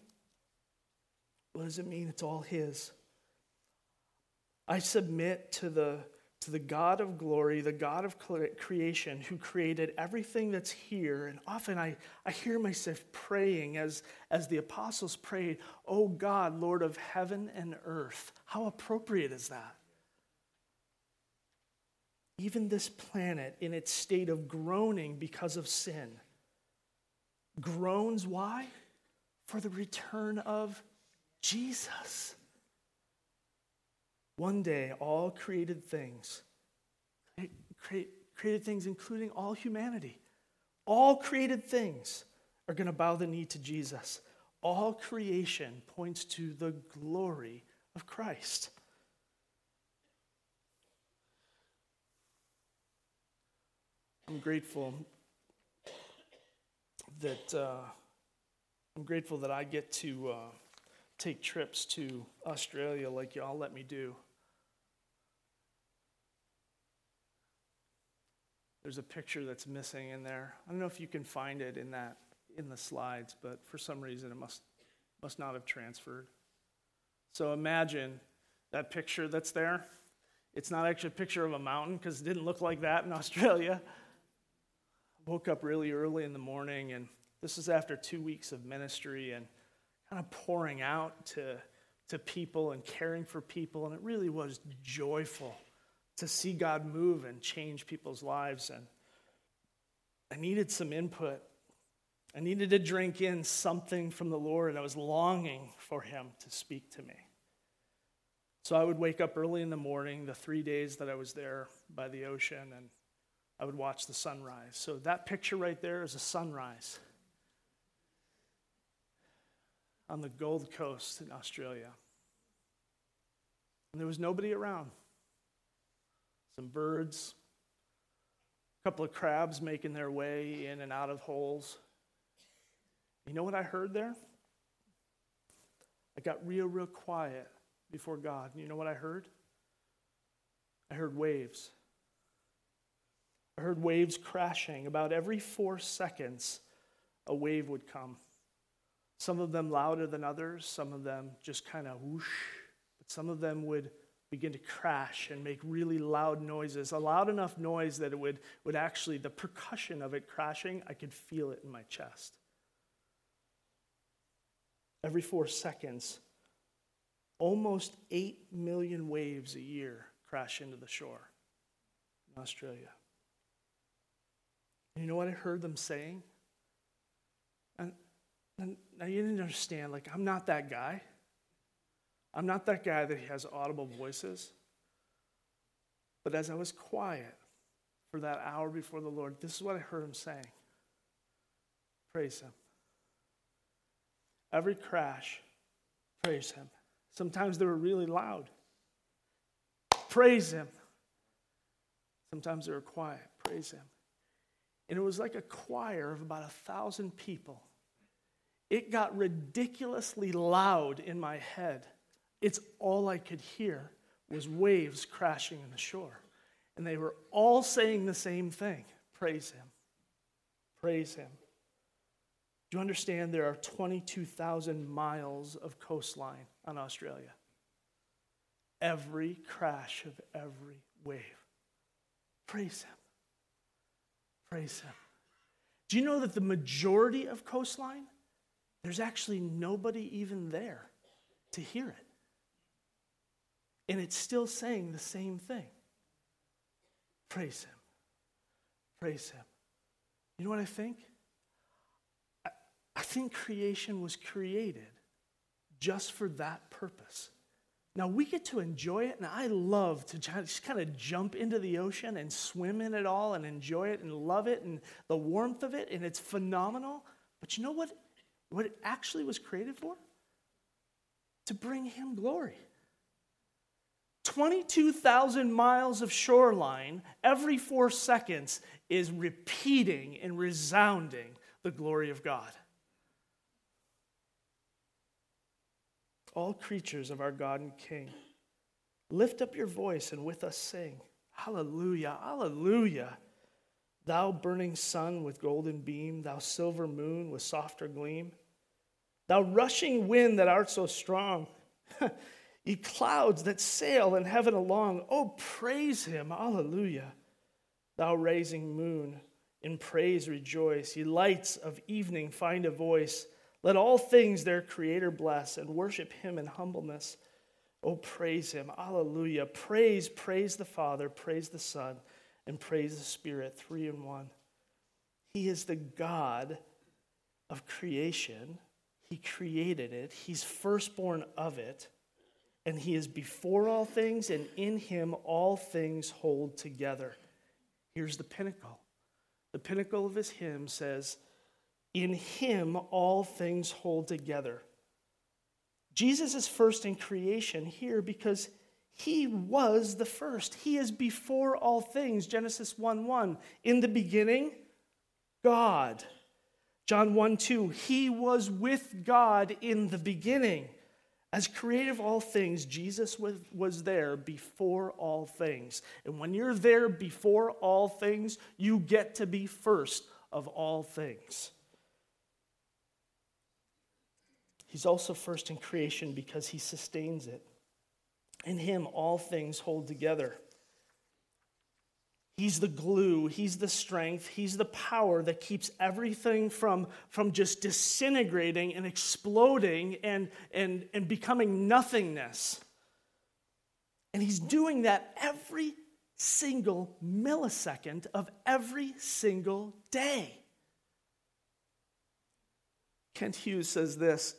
What 1.54 1.66
does 1.66 1.80
it 1.80 1.88
mean? 1.88 2.08
It's 2.08 2.24
all 2.24 2.42
his. 2.42 2.92
I 4.68 4.80
submit 4.80 5.52
to 5.54 5.70
the, 5.70 6.00
to 6.42 6.52
the 6.52 6.60
God 6.60 7.02
of 7.02 7.20
glory, 7.20 7.62
the 7.62 7.72
God 7.72 8.04
of 8.04 8.18
creation, 8.58 9.22
who 9.22 9.38
created 9.38 9.94
everything 9.98 10.50
that's 10.50 10.72
here. 10.72 11.28
And 11.28 11.40
often 11.46 11.78
I, 11.78 11.96
I 12.26 12.32
hear 12.32 12.58
myself 12.58 13.04
praying 13.12 13.78
as, 13.78 14.02
as 14.32 14.48
the 14.48 14.58
apostles 14.58 15.16
prayed, 15.16 15.60
Oh 15.88 16.08
God, 16.08 16.60
Lord 16.60 16.82
of 16.82 16.98
heaven 16.98 17.52
and 17.56 17.76
earth. 17.86 18.32
How 18.46 18.66
appropriate 18.66 19.32
is 19.32 19.50
that? 19.50 19.76
Even 22.40 22.68
this 22.68 22.90
planet 22.90 23.56
in 23.62 23.72
its 23.72 23.92
state 23.92 24.30
of 24.30 24.48
groaning 24.48 25.18
because 25.18 25.58
of 25.58 25.68
sin. 25.68 26.10
Groans, 27.60 28.26
why? 28.26 28.66
For 29.48 29.60
the 29.60 29.70
return 29.70 30.40
of 30.40 30.82
Jesus. 31.44 32.34
One 34.42 34.64
day, 34.64 34.92
all 35.00 35.30
created 35.30 35.86
things, 35.86 36.42
created 38.36 38.64
things 38.64 38.88
including 38.88 39.30
all 39.36 39.54
humanity, 39.54 40.18
all 40.88 41.18
created 41.18 41.64
things 41.64 42.26
are 42.68 42.74
going 42.74 42.88
to 42.88 42.92
bow 42.92 43.16
the 43.18 43.28
knee 43.28 43.46
to 43.46 43.60
Jesus. 43.60 44.20
All 44.64 44.94
creation 44.94 45.84
points 45.96 46.26
to 46.26 46.54
the 46.54 46.74
glory 47.00 47.64
of 47.96 48.08
Christ. 48.08 48.72
I'm 54.28 54.40
grateful 54.40 54.96
that 57.20 57.54
uh, 57.54 57.84
I'm 58.98 59.04
grateful 59.04 59.38
that 59.38 59.52
I 59.52 59.66
get 59.66 59.92
to 59.92 60.32
uh, 60.32 60.50
take 61.20 61.44
trips 61.44 61.86
to 61.86 62.26
Australia 62.48 63.08
like 63.08 63.36
y'all 63.36 63.56
let 63.56 63.72
me 63.72 63.84
do. 63.84 64.16
There's 68.84 68.98
a 68.98 69.04
picture 69.04 69.46
that's 69.46 69.68
missing 69.68 70.10
in 70.10 70.24
there. 70.24 70.56
I 70.68 70.72
don't 70.72 70.80
know 70.80 70.88
if 70.88 71.00
you 71.00 71.08
can 71.08 71.24
find 71.24 71.62
it 71.62 71.78
in 71.78 71.92
that 71.92 72.18
in 72.58 72.68
the 72.68 72.78
slides, 72.78 73.36
but 73.42 73.64
for 73.64 73.78
some 73.78 74.02
reason 74.02 74.32
it 74.32 74.38
must 74.38 74.62
must 75.22 75.38
not 75.38 75.54
have 75.54 75.66
transferred. 75.66 76.28
So 77.34 77.54
imagine 77.54 78.20
that 78.72 78.90
picture 78.90 79.28
that's 79.28 79.52
there. 79.52 79.86
It's 80.54 80.72
not 80.72 80.86
actually 80.86 81.10
a 81.10 81.12
picture 81.12 81.46
of 81.46 81.54
a 81.54 81.60
mountain 81.60 81.98
because 81.98 82.22
it 82.22 82.26
didn't 82.26 82.44
look 82.44 82.62
like 82.62 82.82
that 82.82 83.06
in 83.06 83.14
Australia. 83.14 83.82
I 85.26 85.30
woke 85.30 85.48
up 85.48 85.64
really 85.64 85.92
early 85.92 86.24
in 86.24 86.34
the 86.34 86.40
morning, 86.40 86.94
and 86.94 87.08
this 87.42 87.58
is 87.58 87.70
after 87.70 87.96
two 87.96 88.22
weeks 88.22 88.52
of 88.52 88.66
ministry 88.66 89.32
and 89.32 89.46
kind 90.10 90.20
of 90.20 90.30
pouring 90.32 90.82
out 90.82 91.26
to, 91.28 91.58
to 92.10 92.20
people 92.20 92.72
and 92.72 92.84
caring 92.84 93.24
for 93.24 93.40
people, 93.40 93.86
and 93.86 93.94
it 93.94 94.02
really 94.02 94.30
was 94.30 94.60
joyful 94.84 95.56
to 96.22 96.28
see 96.28 96.54
God 96.54 96.86
move 96.86 97.26
and 97.26 97.42
change 97.42 97.88
people's 97.88 98.22
lives. 98.22 98.70
And 98.70 98.86
I 100.32 100.40
needed 100.40 100.70
some 100.70 100.94
input. 100.94 101.42
I 102.36 102.42
needed 102.42 102.70
to 102.70 102.80
drink 102.80 103.22
in 103.22 103.44
something 103.44 104.12
from 104.12 104.30
the 104.30 104.38
Lord, 104.38 104.70
and 104.70 104.78
I 104.78 104.84
was 104.84 104.96
longing 104.96 105.74
for 105.80 106.00
Him 106.00 106.28
to 106.44 106.52
speak 106.52 106.92
to 106.96 107.02
me. 107.02 107.16
So 108.64 108.76
I 108.76 108.84
would 108.84 109.00
wake 109.00 109.20
up 109.20 109.36
early 109.36 109.64
in 109.64 109.72
the 109.72 109.78
morning, 109.78 110.28
the 110.28 110.36
three 110.36 110.62
days 110.62 110.98
that 110.98 111.10
I 111.10 111.16
was 111.16 111.34
there 111.34 111.68
by 111.94 112.08
the 112.08 112.26
ocean, 112.26 112.72
and 112.78 112.90
I 113.60 113.66
would 113.66 113.76
watch 113.76 114.06
the 114.06 114.14
sunrise. 114.14 114.74
So 114.74 114.98
that 114.98 115.26
picture 115.26 115.58
right 115.58 115.82
there 115.82 116.04
is 116.04 116.14
a 116.14 116.20
sunrise 116.20 117.00
on 120.08 120.22
the 120.22 120.30
Gold 120.30 120.72
Coast 120.72 121.20
in 121.20 121.32
Australia. 121.32 121.90
And 123.92 124.00
there 124.00 124.08
was 124.08 124.20
nobody 124.20 124.54
around 124.54 124.92
some 126.56 126.68
birds, 126.68 127.36
a 128.84 128.90
couple 128.90 129.06
of 129.06 129.12
crabs 129.12 129.62
making 129.62 129.94
their 129.94 130.12
way 130.12 130.66
in 130.66 130.82
and 130.82 130.92
out 130.92 131.10
of 131.10 131.20
holes. 131.22 131.78
You 133.28 133.34
know 133.34 133.44
what 133.44 133.56
I 133.56 133.64
heard 133.64 133.94
there? 133.94 134.16
I 136.18 136.22
got 136.22 136.46
real, 136.46 136.68
real 136.68 136.88
quiet 136.88 137.48
before 137.92 138.18
God. 138.18 138.52
You 138.56 138.68
know 138.68 138.76
what 138.76 138.88
I 138.88 138.94
heard? 138.94 139.26
I 140.90 140.96
heard 140.96 141.16
waves. 141.16 141.70
I 143.58 143.62
heard 143.62 143.82
waves 143.82 144.18
crashing. 144.18 144.88
About 144.88 145.14
every 145.14 145.40
four 145.40 145.80
seconds, 145.80 146.60
a 147.28 147.36
wave 147.36 147.70
would 147.70 147.88
come. 147.88 148.18
Some 149.20 149.40
of 149.40 149.52
them 149.52 149.70
louder 149.70 150.08
than 150.08 150.24
others, 150.24 150.66
some 150.66 150.94
of 150.94 151.04
them 151.04 151.32
just 151.44 151.66
kind 151.66 151.88
of 151.88 152.02
whoosh, 152.02 152.26
but 152.98 153.12
some 153.12 153.30
of 153.30 153.40
them 153.40 153.66
would 153.68 153.92
begin 154.32 154.54
to 154.54 154.58
crash 154.58 155.30
and 155.30 155.44
make 155.44 155.60
really 155.64 156.00
loud 156.00 156.42
noises, 156.42 156.94
a 156.94 156.98
loud 156.98 157.30
enough 157.30 157.58
noise 157.58 157.98
that 157.98 158.14
it 158.14 158.20
would, 158.20 158.40
would 158.64 158.78
actually, 158.78 159.18
the 159.18 159.30
percussion 159.30 160.02
of 160.02 160.14
it 160.14 160.28
crashing, 160.28 160.82
I 160.88 160.94
could 160.94 161.14
feel 161.14 161.52
it 161.52 161.60
in 161.64 161.70
my 161.70 161.82
chest. 161.90 162.38
Every 165.04 165.22
four 165.22 165.48
seconds, 165.48 166.20
almost 167.40 167.98
8 168.10 168.40
million 168.54 169.10
waves 169.10 169.56
a 169.56 169.62
year 169.62 170.06
crash 170.28 170.62
into 170.62 170.78
the 170.78 170.88
shore 170.88 171.30
in 172.34 172.42
Australia. 172.42 172.90
You 174.96 175.08
know 175.08 175.16
what 175.16 175.28
I 175.28 175.32
heard 175.32 175.62
them 175.62 175.76
saying? 175.76 176.24
And, 177.78 177.92
and 178.58 178.78
now 178.98 179.08
you 179.08 179.22
didn't 179.22 179.42
understand, 179.42 179.92
like, 179.92 180.08
I'm 180.14 180.24
not 180.24 180.48
that 180.48 180.70
guy. 180.70 181.02
I'm 182.34 182.46
not 182.46 182.66
that 182.68 182.84
guy 182.84 183.06
that 183.06 183.20
has 183.30 183.46
audible 183.52 183.86
voices. 183.86 184.52
But 186.24 186.36
as 186.36 186.50
I 186.50 186.54
was 186.54 186.72
quiet 186.72 187.36
for 188.12 188.20
that 188.20 188.42
hour 188.46 188.70
before 188.70 189.02
the 189.02 189.10
Lord, 189.10 189.36
this 189.42 189.56
is 189.56 189.62
what 189.62 189.76
I 189.76 189.80
heard 189.80 190.04
him 190.04 190.14
saying 190.14 190.46
Praise 192.14 192.42
him. 192.42 192.52
Every 194.54 194.76
crash, 194.76 195.40
praise 196.24 196.52
him. 196.52 196.70
Sometimes 197.14 197.58
they 197.58 197.66
were 197.66 197.76
really 197.76 198.06
loud. 198.06 198.50
Praise 200.10 200.52
him. 200.52 200.68
Sometimes 202.34 202.66
they 202.66 202.74
were 202.74 202.82
quiet. 202.82 203.22
Praise 203.46 203.72
him. 203.72 203.82
And 204.90 204.98
it 204.98 205.02
was 205.02 205.20
like 205.20 205.36
a 205.36 205.42
choir 205.42 206.12
of 206.12 206.22
about 206.22 206.44
a 206.44 206.50
thousand 206.50 207.16
people. 207.16 207.62
It 208.70 208.92
got 208.92 209.18
ridiculously 209.18 210.34
loud 210.34 211.00
in 211.00 211.18
my 211.20 211.38
head. 211.38 211.86
It's 212.42 212.60
all 212.80 213.08
I 213.08 213.18
could 213.18 213.40
hear 213.40 213.92
was 214.30 214.50
waves 214.50 215.06
crashing 215.06 215.60
on 215.64 215.72
the 215.72 215.78
shore. 215.78 216.20
And 216.78 216.86
they 216.86 216.98
were 216.98 217.16
all 217.32 217.62
saying 217.62 218.06
the 218.06 218.14
same 218.14 218.50
thing 218.50 218.86
praise 219.14 219.52
him. 219.52 219.66
Praise 220.82 221.14
him. 221.14 221.28
Do 222.70 222.78
you 222.78 222.82
understand 222.82 223.34
there 223.34 223.50
are 223.50 223.56
22,000 223.56 224.90
miles 224.90 225.56
of 225.58 225.78
coastline 225.80 226.48
on 226.66 226.78
Australia? 226.78 227.34
Every 228.82 229.38
crash 229.48 230.06
of 230.06 230.20
every 230.34 230.82
wave. 231.04 231.22
Praise 232.48 232.82
him. 232.82 232.96
Praise 234.50 234.80
him. 234.80 234.94
Do 235.90 235.98
you 235.98 236.06
know 236.06 236.22
that 236.22 236.34
the 236.34 236.42
majority 236.42 237.28
of 237.28 237.46
coastline, 237.46 238.06
there's 238.84 239.00
actually 239.00 239.40
nobody 239.40 240.10
even 240.20 240.50
there 240.50 240.90
to 241.52 241.62
hear 241.62 241.90
it? 241.90 242.11
And 243.90 244.00
it's 244.00 244.16
still 244.16 244.48
saying 244.48 244.92
the 244.92 245.00
same 245.00 245.38
thing. 245.38 245.66
Praise 247.30 247.64
Him. 247.64 247.76
Praise 249.00 249.30
Him. 249.30 249.44
You 250.38 250.46
know 250.46 250.52
what 250.52 250.60
I 250.60 250.66
think? 250.66 250.98
I, 252.96 253.02
think 253.02 253.34
creation 253.34 254.02
was 254.02 254.16
created 254.16 254.88
just 255.80 256.14
for 256.14 256.30
that 256.30 256.70
purpose. 256.70 257.30
Now 257.96 258.08
we 258.08 258.26
get 258.26 258.46
to 258.46 258.60
enjoy 258.60 259.06
it, 259.06 259.18
and 259.18 259.26
I 259.26 259.48
love 259.48 260.06
to 260.08 260.20
just 260.20 260.64
kind 260.64 260.80
of 260.80 260.98
jump 260.98 261.36
into 261.36 261.60
the 261.60 261.78
ocean 261.78 262.18
and 262.18 262.32
swim 262.32 262.82
in 262.82 262.94
it 262.94 263.06
all 263.06 263.34
and 263.34 263.46
enjoy 263.46 263.90
it 263.90 264.02
and 264.02 264.14
love 264.14 264.48
it 264.48 264.64
and 264.64 264.80
the 265.08 265.18
warmth 265.18 265.64
of 265.64 265.74
it, 265.74 265.90
and 265.92 266.04
it's 266.04 266.20
phenomenal. 266.20 267.04
But 267.40 267.58
you 267.58 267.64
know 267.64 267.72
what, 267.72 267.92
what 268.50 268.66
it 268.66 268.78
actually 268.84 269.26
was 269.26 269.40
created 269.40 269.78
for? 269.78 269.96
To 271.48 271.54
bring 271.54 271.86
Him 271.86 272.16
glory. 272.16 272.58
22,000 274.32 275.52
miles 275.52 276.02
of 276.02 276.10
shoreline 276.10 277.02
every 277.22 277.58
four 277.58 277.90
seconds 277.90 278.62
is 278.88 279.12
repeating 279.12 280.18
and 280.24 280.40
resounding 280.40 281.36
the 281.64 281.72
glory 281.72 282.10
of 282.10 282.24
God. 282.24 282.50
All 286.34 286.54
creatures 286.54 287.12
of 287.12 287.20
our 287.20 287.34
God 287.34 287.60
and 287.60 287.78
King, 287.78 288.10
lift 289.10 289.42
up 289.42 289.54
your 289.54 289.68
voice 289.68 290.14
and 290.14 290.24
with 290.24 290.46
us 290.46 290.56
sing. 290.56 291.02
Hallelujah, 291.32 292.18
hallelujah. 292.24 293.18
Thou 294.06 294.32
burning 294.32 294.78
sun 294.78 295.24
with 295.24 295.42
golden 295.42 295.80
beam, 295.80 296.24
thou 296.24 296.40
silver 296.40 296.88
moon 296.88 297.32
with 297.32 297.42
softer 297.42 297.90
gleam, 297.90 298.32
thou 299.28 299.42
rushing 299.42 300.08
wind 300.08 300.40
that 300.40 300.48
art 300.48 300.70
so 300.70 300.86
strong. 300.86 301.48
ye 302.64 302.76
clouds 302.76 303.44
that 303.44 303.60
sail 303.60 304.16
in 304.16 304.26
heaven 304.26 304.54
along. 304.54 305.06
Oh, 305.10 305.34
praise 305.38 306.06
him. 306.06 306.30
Hallelujah. 306.30 307.14
Thou 307.98 308.16
raising 308.16 308.76
moon, 308.76 309.20
in 309.62 309.78
praise 309.78 310.30
rejoice. 310.30 310.96
Ye 310.96 311.04
lights 311.04 311.58
of 311.58 311.80
evening, 311.88 312.32
find 312.32 312.66
a 312.66 312.72
voice. 312.72 313.26
Let 313.64 313.76
all 313.76 313.98
things 313.98 314.44
their 314.44 314.62
Creator 314.62 315.12
bless 315.12 315.58
and 315.58 315.70
worship 315.70 316.12
him 316.14 316.40
in 316.40 316.48
humbleness. 316.48 317.18
Oh, 317.84 317.96
praise 317.96 318.52
him. 318.52 318.72
Hallelujah. 318.76 319.46
Praise, 319.48 320.08
praise 320.08 320.56
the 320.56 320.66
Father, 320.66 321.10
praise 321.10 321.50
the 321.50 321.60
Son, 321.60 321.98
and 322.48 322.60
praise 322.60 322.98
the 322.98 323.04
Spirit, 323.04 323.58
three 323.58 323.88
in 323.88 324.04
one. 324.04 324.30
He 325.34 325.48
is 325.48 325.66
the 325.66 325.76
God 325.76 326.58
of 327.50 327.66
creation. 327.66 328.58
He 329.10 329.18
created 329.18 329.94
it, 329.94 330.12
He's 330.14 330.44
firstborn 330.44 331.26
of 331.38 331.58
it 331.58 331.88
and 332.66 332.78
he 332.78 332.96
is 332.96 333.08
before 333.08 333.68
all 333.68 333.86
things, 333.86 334.30
and 334.30 334.48
in 334.56 334.78
him 334.78 335.16
all 335.24 335.58
things 335.58 336.12
hold 336.12 336.58
together. 336.58 337.16
Here's 337.96 338.18
the 338.18 338.24
pinnacle. 338.24 338.80
The 339.52 339.60
pinnacle 339.60 340.06
of 340.06 340.16
his 340.16 340.30
hymn 340.30 340.68
says, 340.68 341.18
In 341.94 342.14
him 342.14 342.78
all 342.92 343.24
things 343.24 343.72
hold 343.72 344.08
together. 344.08 344.62
Jesus 345.94 346.36
is 346.36 346.48
first 346.48 346.86
in 346.86 346.96
creation 346.96 347.66
here 347.66 348.02
because 348.02 348.50
he 348.94 349.28
was 349.28 349.96
the 349.96 350.06
first. 350.06 350.56
He 350.56 350.78
is 350.78 350.92
before 350.92 351.58
all 351.58 351.82
things. 351.82 352.28
Genesis 352.28 352.78
1 352.78 353.06
1. 353.06 353.38
In 353.64 353.80
the 353.80 353.88
beginning, 353.88 354.52
God. 355.44 356.04
John 356.88 357.14
1 357.14 357.38
2. 357.38 357.70
He 357.70 358.10
was 358.10 358.50
with 358.50 359.04
God 359.04 359.56
in 359.62 359.90
the 359.90 359.98
beginning. 359.98 360.68
As 361.34 361.48
creator 361.48 361.92
of 361.92 362.02
all 362.02 362.20
things, 362.20 362.66
Jesus 362.66 363.18
was, 363.18 363.36
was 363.54 363.84
there 363.84 364.18
before 364.18 364.92
all 364.92 365.26
things. 365.26 365.82
And 366.06 366.20
when 366.20 366.34
you're 366.34 366.54
there 366.54 366.90
before 366.90 367.52
all 367.52 367.88
things, 367.88 368.38
you 368.58 368.80
get 368.80 369.16
to 369.16 369.26
be 369.26 369.46
first 369.46 370.04
of 370.32 370.48
all 370.50 370.84
things. 370.84 371.52
He's 374.68 374.86
also 374.86 375.14
first 375.14 375.50
in 375.50 375.58
creation 375.58 376.14
because 376.14 376.48
he 376.48 376.58
sustains 376.58 377.28
it. 377.28 377.46
In 378.46 378.58
him, 378.58 378.88
all 378.88 379.18
things 379.18 379.60
hold 379.60 379.88
together. 379.88 380.38
He's 382.38 382.60
the 382.60 382.68
glue, 382.68 383.28
He's 383.28 383.58
the 383.58 383.68
strength, 383.68 384.28
He's 384.28 384.58
the 384.58 384.66
power 384.66 385.22
that 385.24 385.42
keeps 385.42 385.70
everything 385.80 386.50
from, 386.50 386.88
from 387.10 387.32
just 387.32 387.62
disintegrating 387.62 388.74
and 388.74 388.86
exploding 388.86 389.98
and, 390.04 390.30
and, 390.54 390.88
and 390.94 391.08
becoming 391.08 391.68
nothingness. 391.68 392.60
And 394.14 394.24
He's 394.24 394.40
doing 394.40 394.84
that 394.84 395.16
every 395.22 395.74
single 396.16 396.96
millisecond 397.04 398.08
of 398.14 398.30
every 398.46 398.94
single 398.98 399.76
day. 399.92 400.38
Kent 403.14 403.36
Hughes 403.36 403.70
says 403.70 403.98
this. 403.98 404.36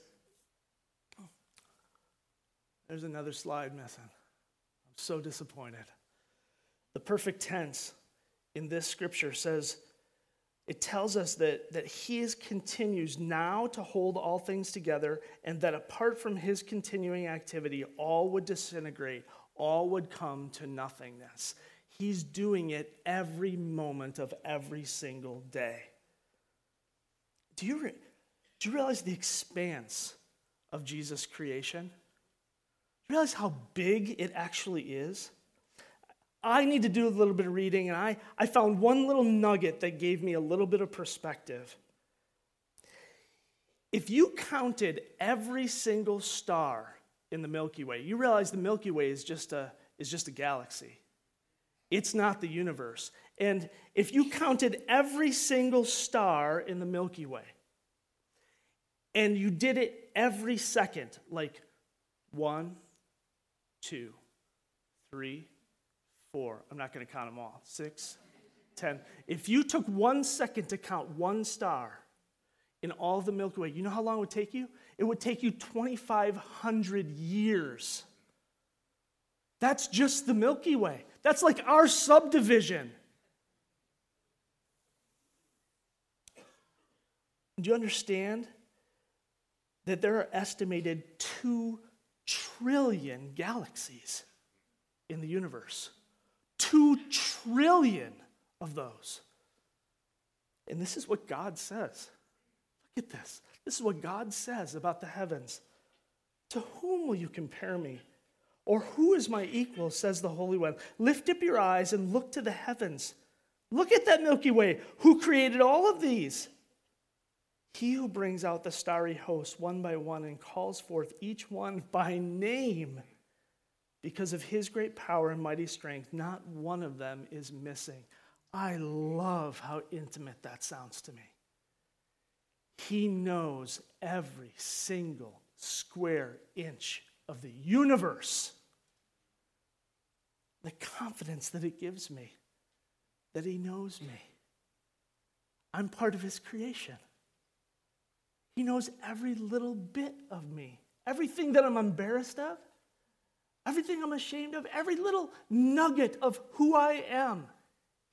There's 2.88 3.04
another 3.04 3.32
slide 3.32 3.74
missing. 3.74 4.04
I'm 4.04 4.96
so 4.96 5.20
disappointed. 5.20 5.84
The 6.94 7.00
perfect 7.00 7.40
tense 7.40 7.92
in 8.54 8.68
this 8.68 8.86
scripture 8.86 9.32
says, 9.32 9.78
it 10.68 10.80
tells 10.80 11.16
us 11.16 11.34
that, 11.36 11.72
that 11.72 11.86
he 11.86 12.20
is, 12.20 12.34
continues 12.34 13.18
now 13.18 13.66
to 13.68 13.82
hold 13.82 14.16
all 14.16 14.38
things 14.38 14.70
together, 14.70 15.20
and 15.42 15.60
that 15.60 15.74
apart 15.74 16.20
from 16.20 16.36
his 16.36 16.62
continuing 16.62 17.26
activity, 17.26 17.84
all 17.96 18.30
would 18.30 18.44
disintegrate, 18.44 19.24
all 19.56 19.88
would 19.88 20.08
come 20.08 20.50
to 20.50 20.66
nothingness. 20.66 21.56
He's 21.88 22.22
doing 22.22 22.70
it 22.70 22.96
every 23.04 23.56
moment 23.56 24.18
of 24.18 24.32
every 24.44 24.84
single 24.84 25.40
day. 25.50 25.80
Do 27.56 27.66
you, 27.66 27.82
re- 27.82 27.94
do 28.60 28.68
you 28.68 28.74
realize 28.74 29.02
the 29.02 29.12
expanse 29.12 30.14
of 30.70 30.84
Jesus' 30.84 31.26
creation? 31.26 31.88
Do 31.88 31.92
you 33.08 33.14
realize 33.16 33.34
how 33.34 33.54
big 33.74 34.14
it 34.18 34.32
actually 34.34 34.82
is? 34.82 35.30
I 36.44 36.64
need 36.64 36.82
to 36.82 36.88
do 36.88 37.06
a 37.06 37.10
little 37.10 37.34
bit 37.34 37.46
of 37.46 37.54
reading, 37.54 37.88
and 37.88 37.96
I, 37.96 38.16
I 38.36 38.46
found 38.46 38.80
one 38.80 39.06
little 39.06 39.24
nugget 39.24 39.80
that 39.80 39.98
gave 39.98 40.22
me 40.22 40.32
a 40.32 40.40
little 40.40 40.66
bit 40.66 40.80
of 40.80 40.90
perspective. 40.90 41.76
If 43.92 44.10
you 44.10 44.30
counted 44.36 45.02
every 45.20 45.66
single 45.66 46.20
star 46.20 46.96
in 47.30 47.42
the 47.42 47.48
Milky 47.48 47.84
Way, 47.84 48.00
you 48.02 48.16
realize 48.16 48.50
the 48.50 48.56
Milky 48.56 48.90
Way 48.90 49.10
is 49.10 49.22
just 49.22 49.52
a, 49.52 49.72
is 49.98 50.10
just 50.10 50.28
a 50.28 50.30
galaxy. 50.30 50.98
It's 51.90 52.14
not 52.14 52.40
the 52.40 52.48
universe. 52.48 53.10
And 53.38 53.68
if 53.94 54.12
you 54.12 54.30
counted 54.30 54.82
every 54.88 55.30
single 55.30 55.84
star 55.84 56.58
in 56.58 56.80
the 56.80 56.86
Milky 56.86 57.26
Way, 57.26 57.44
and 59.14 59.36
you 59.36 59.50
did 59.50 59.76
it 59.76 60.10
every 60.16 60.56
second, 60.56 61.18
like 61.30 61.60
one, 62.30 62.76
two, 63.82 64.14
three, 65.10 65.48
four. 66.32 66.62
I'm 66.70 66.78
not 66.78 66.94
going 66.94 67.04
to 67.04 67.12
count 67.12 67.30
them 67.30 67.38
all. 67.38 67.60
Six, 67.62 68.16
ten. 68.74 69.00
If 69.28 69.48
you 69.48 69.62
took 69.62 69.86
one 69.86 70.24
second 70.24 70.68
to 70.70 70.78
count 70.78 71.10
one 71.10 71.44
star 71.44 71.98
in 72.82 72.90
all 72.92 73.20
the 73.20 73.32
Milky 73.32 73.60
Way, 73.60 73.68
you 73.68 73.82
know 73.82 73.90
how 73.90 74.02
long 74.02 74.16
it 74.16 74.20
would 74.20 74.30
take 74.30 74.54
you? 74.54 74.66
It 74.96 75.04
would 75.04 75.20
take 75.20 75.42
you 75.42 75.50
2,500 75.50 77.10
years. 77.10 78.04
That's 79.60 79.88
just 79.88 80.26
the 80.26 80.34
Milky 80.34 80.74
Way. 80.74 81.04
That's 81.22 81.42
like 81.42 81.62
our 81.66 81.86
subdivision. 81.86 82.90
Do 87.60 87.68
you 87.68 87.74
understand 87.74 88.48
that 89.84 90.00
there 90.00 90.16
are 90.16 90.28
estimated 90.32 91.02
2 91.42 91.78
trillion 92.26 93.32
galaxies 93.34 94.24
in 95.10 95.20
the 95.20 95.28
universe? 95.28 95.90
2 96.62 96.98
trillion 97.10 98.12
of 98.60 98.74
those. 98.74 99.20
And 100.68 100.80
this 100.80 100.96
is 100.96 101.08
what 101.08 101.26
God 101.26 101.58
says. 101.58 102.08
Look 102.96 103.06
at 103.06 103.10
this. 103.10 103.40
This 103.64 103.76
is 103.76 103.82
what 103.82 104.00
God 104.00 104.32
says 104.32 104.74
about 104.74 105.00
the 105.00 105.06
heavens. 105.06 105.60
To 106.50 106.60
whom 106.80 107.08
will 107.08 107.16
you 107.16 107.28
compare 107.28 107.76
me? 107.78 108.00
Or 108.64 108.80
who 108.80 109.14
is 109.14 109.28
my 109.28 109.44
equal, 109.50 109.90
says 109.90 110.20
the 110.20 110.28
Holy 110.28 110.56
One? 110.56 110.76
Lift 110.98 111.28
up 111.28 111.42
your 111.42 111.58
eyes 111.58 111.92
and 111.92 112.12
look 112.12 112.30
to 112.32 112.42
the 112.42 112.52
heavens. 112.52 113.14
Look 113.72 113.90
at 113.90 114.06
that 114.06 114.22
Milky 114.22 114.52
Way. 114.52 114.80
Who 114.98 115.20
created 115.20 115.60
all 115.60 115.90
of 115.90 116.00
these? 116.00 116.48
He 117.74 117.94
who 117.94 118.06
brings 118.06 118.44
out 118.44 118.62
the 118.62 118.70
starry 118.70 119.14
host 119.14 119.58
one 119.58 119.82
by 119.82 119.96
one 119.96 120.24
and 120.24 120.38
calls 120.38 120.80
forth 120.80 121.12
each 121.20 121.50
one 121.50 121.82
by 121.90 122.18
name. 122.18 123.02
Because 124.02 124.32
of 124.32 124.42
his 124.42 124.68
great 124.68 124.96
power 124.96 125.30
and 125.30 125.40
mighty 125.40 125.66
strength, 125.66 126.12
not 126.12 126.46
one 126.46 126.82
of 126.82 126.98
them 126.98 127.26
is 127.30 127.52
missing. 127.52 128.02
I 128.52 128.76
love 128.76 129.60
how 129.60 129.82
intimate 129.90 130.42
that 130.42 130.64
sounds 130.64 131.00
to 131.02 131.12
me. 131.12 131.30
He 132.78 133.06
knows 133.06 133.80
every 134.00 134.52
single 134.56 135.40
square 135.56 136.38
inch 136.56 137.04
of 137.28 137.40
the 137.42 137.50
universe. 137.50 138.52
The 140.64 140.72
confidence 140.72 141.50
that 141.50 141.64
it 141.64 141.80
gives 141.80 142.10
me 142.10 142.32
that 143.34 143.44
He 143.44 143.56
knows 143.56 144.00
me. 144.00 144.20
I'm 145.72 145.88
part 145.88 146.14
of 146.14 146.22
His 146.22 146.38
creation. 146.38 146.96
He 148.56 148.62
knows 148.62 148.90
every 149.06 149.34
little 149.34 149.74
bit 149.74 150.14
of 150.30 150.50
me, 150.50 150.80
everything 151.06 151.52
that 151.52 151.64
I'm 151.64 151.78
embarrassed 151.78 152.38
of, 152.38 152.58
everything 153.66 154.02
I'm 154.02 154.12
ashamed 154.12 154.54
of, 154.54 154.66
every 154.72 154.96
little 154.96 155.30
nugget 155.50 156.16
of 156.20 156.40
who 156.52 156.74
I 156.74 157.04
am. 157.08 157.46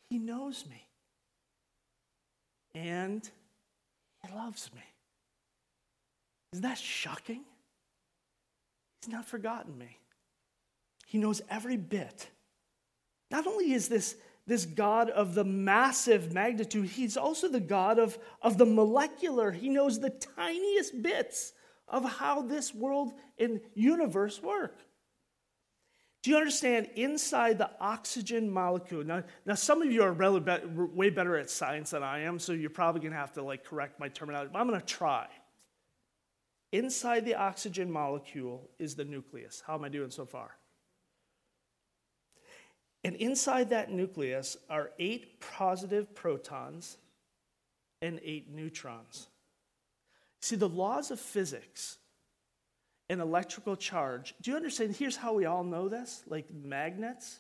He 0.10 0.20
knows 0.20 0.66
me. 0.70 0.88
And 2.76 3.28
He 4.26 4.36
loves 4.36 4.70
me. 4.74 4.82
Isn't 6.54 6.64
that 6.64 6.78
shocking? 6.78 7.42
He's 9.02 9.12
not 9.12 9.26
forgotten 9.26 9.78
me. 9.78 9.98
He 11.06 11.18
knows 11.18 11.42
every 11.50 11.78
bit. 11.78 12.30
Not 13.32 13.48
only 13.48 13.72
is 13.72 13.88
this, 13.88 14.16
this 14.48 14.66
God 14.66 15.10
of 15.10 15.36
the 15.36 15.44
massive 15.44 16.34
magnitude, 16.34 16.90
he's 16.90 17.18
also 17.18 17.48
the 17.48 17.60
God 17.60 18.00
of, 18.00 18.18
of 18.42 18.58
the 18.58 18.66
molecular. 18.66 19.52
He 19.52 19.70
knows 19.70 20.00
the 20.00 20.10
tiniest 20.10 21.02
bits 21.02 21.54
of 21.88 22.04
how 22.04 22.42
this 22.42 22.74
world 22.74 23.14
and 23.38 23.62
universe 23.74 24.42
work. 24.42 24.78
Do 26.22 26.32
you 26.32 26.38
understand? 26.38 26.90
Inside 26.96 27.58
the 27.58 27.72
oxygen 27.80 28.50
molecule, 28.50 29.04
now, 29.04 29.24
now 29.46 29.56
some 29.56 29.82
of 29.82 29.92
you 29.92 30.04
are 30.04 30.12
really 30.12 30.42
be, 30.42 30.58
way 30.66 31.10
better 31.10 31.38
at 31.38 31.50
science 31.50 31.92
than 31.92 32.04
I 32.04 32.20
am, 32.22 32.40
so 32.40 32.52
you're 32.52 32.70
probably 32.70 33.02
going 33.02 33.14
to 33.14 33.18
have 33.18 33.34
to 33.34 33.42
like 33.42 33.64
correct 33.64 34.00
my 34.00 34.10
terminology, 34.10 34.50
but 34.52 34.60
I'm 34.60 34.68
going 34.68 34.80
to 34.80 34.86
try. 34.86 35.28
Inside 36.72 37.26
the 37.26 37.36
oxygen 37.36 37.90
molecule 37.90 38.70
is 38.80 38.96
the 38.96 39.06
nucleus. 39.06 39.64
How 39.66 39.76
am 39.76 39.84
I 39.84 39.90
doing 39.90 40.12
so 40.12 40.26
far? 40.26 40.52
And 43.04 43.16
inside 43.16 43.70
that 43.70 43.92
nucleus 43.92 44.58
are 44.70 44.92
eight 45.00 45.40
positive 45.40 46.14
protons 46.14 46.98
and 48.02 48.20
eight 48.24 48.52
neutrons. 48.54 49.28
See, 50.42 50.58
the 50.58 50.70
laws 50.70 51.12
of 51.12 51.20
physics 51.20 51.98
and 53.10 53.22
electrical 53.22 53.76
charge, 53.76 54.36
do 54.42 54.52
you 54.52 54.58
understand? 54.58 54.96
Here's 54.96 55.16
how 55.16 55.34
we 55.34 55.46
all 55.46 55.64
know 55.64 55.90
this 55.90 56.24
like 56.28 56.46
magnets. 56.54 57.40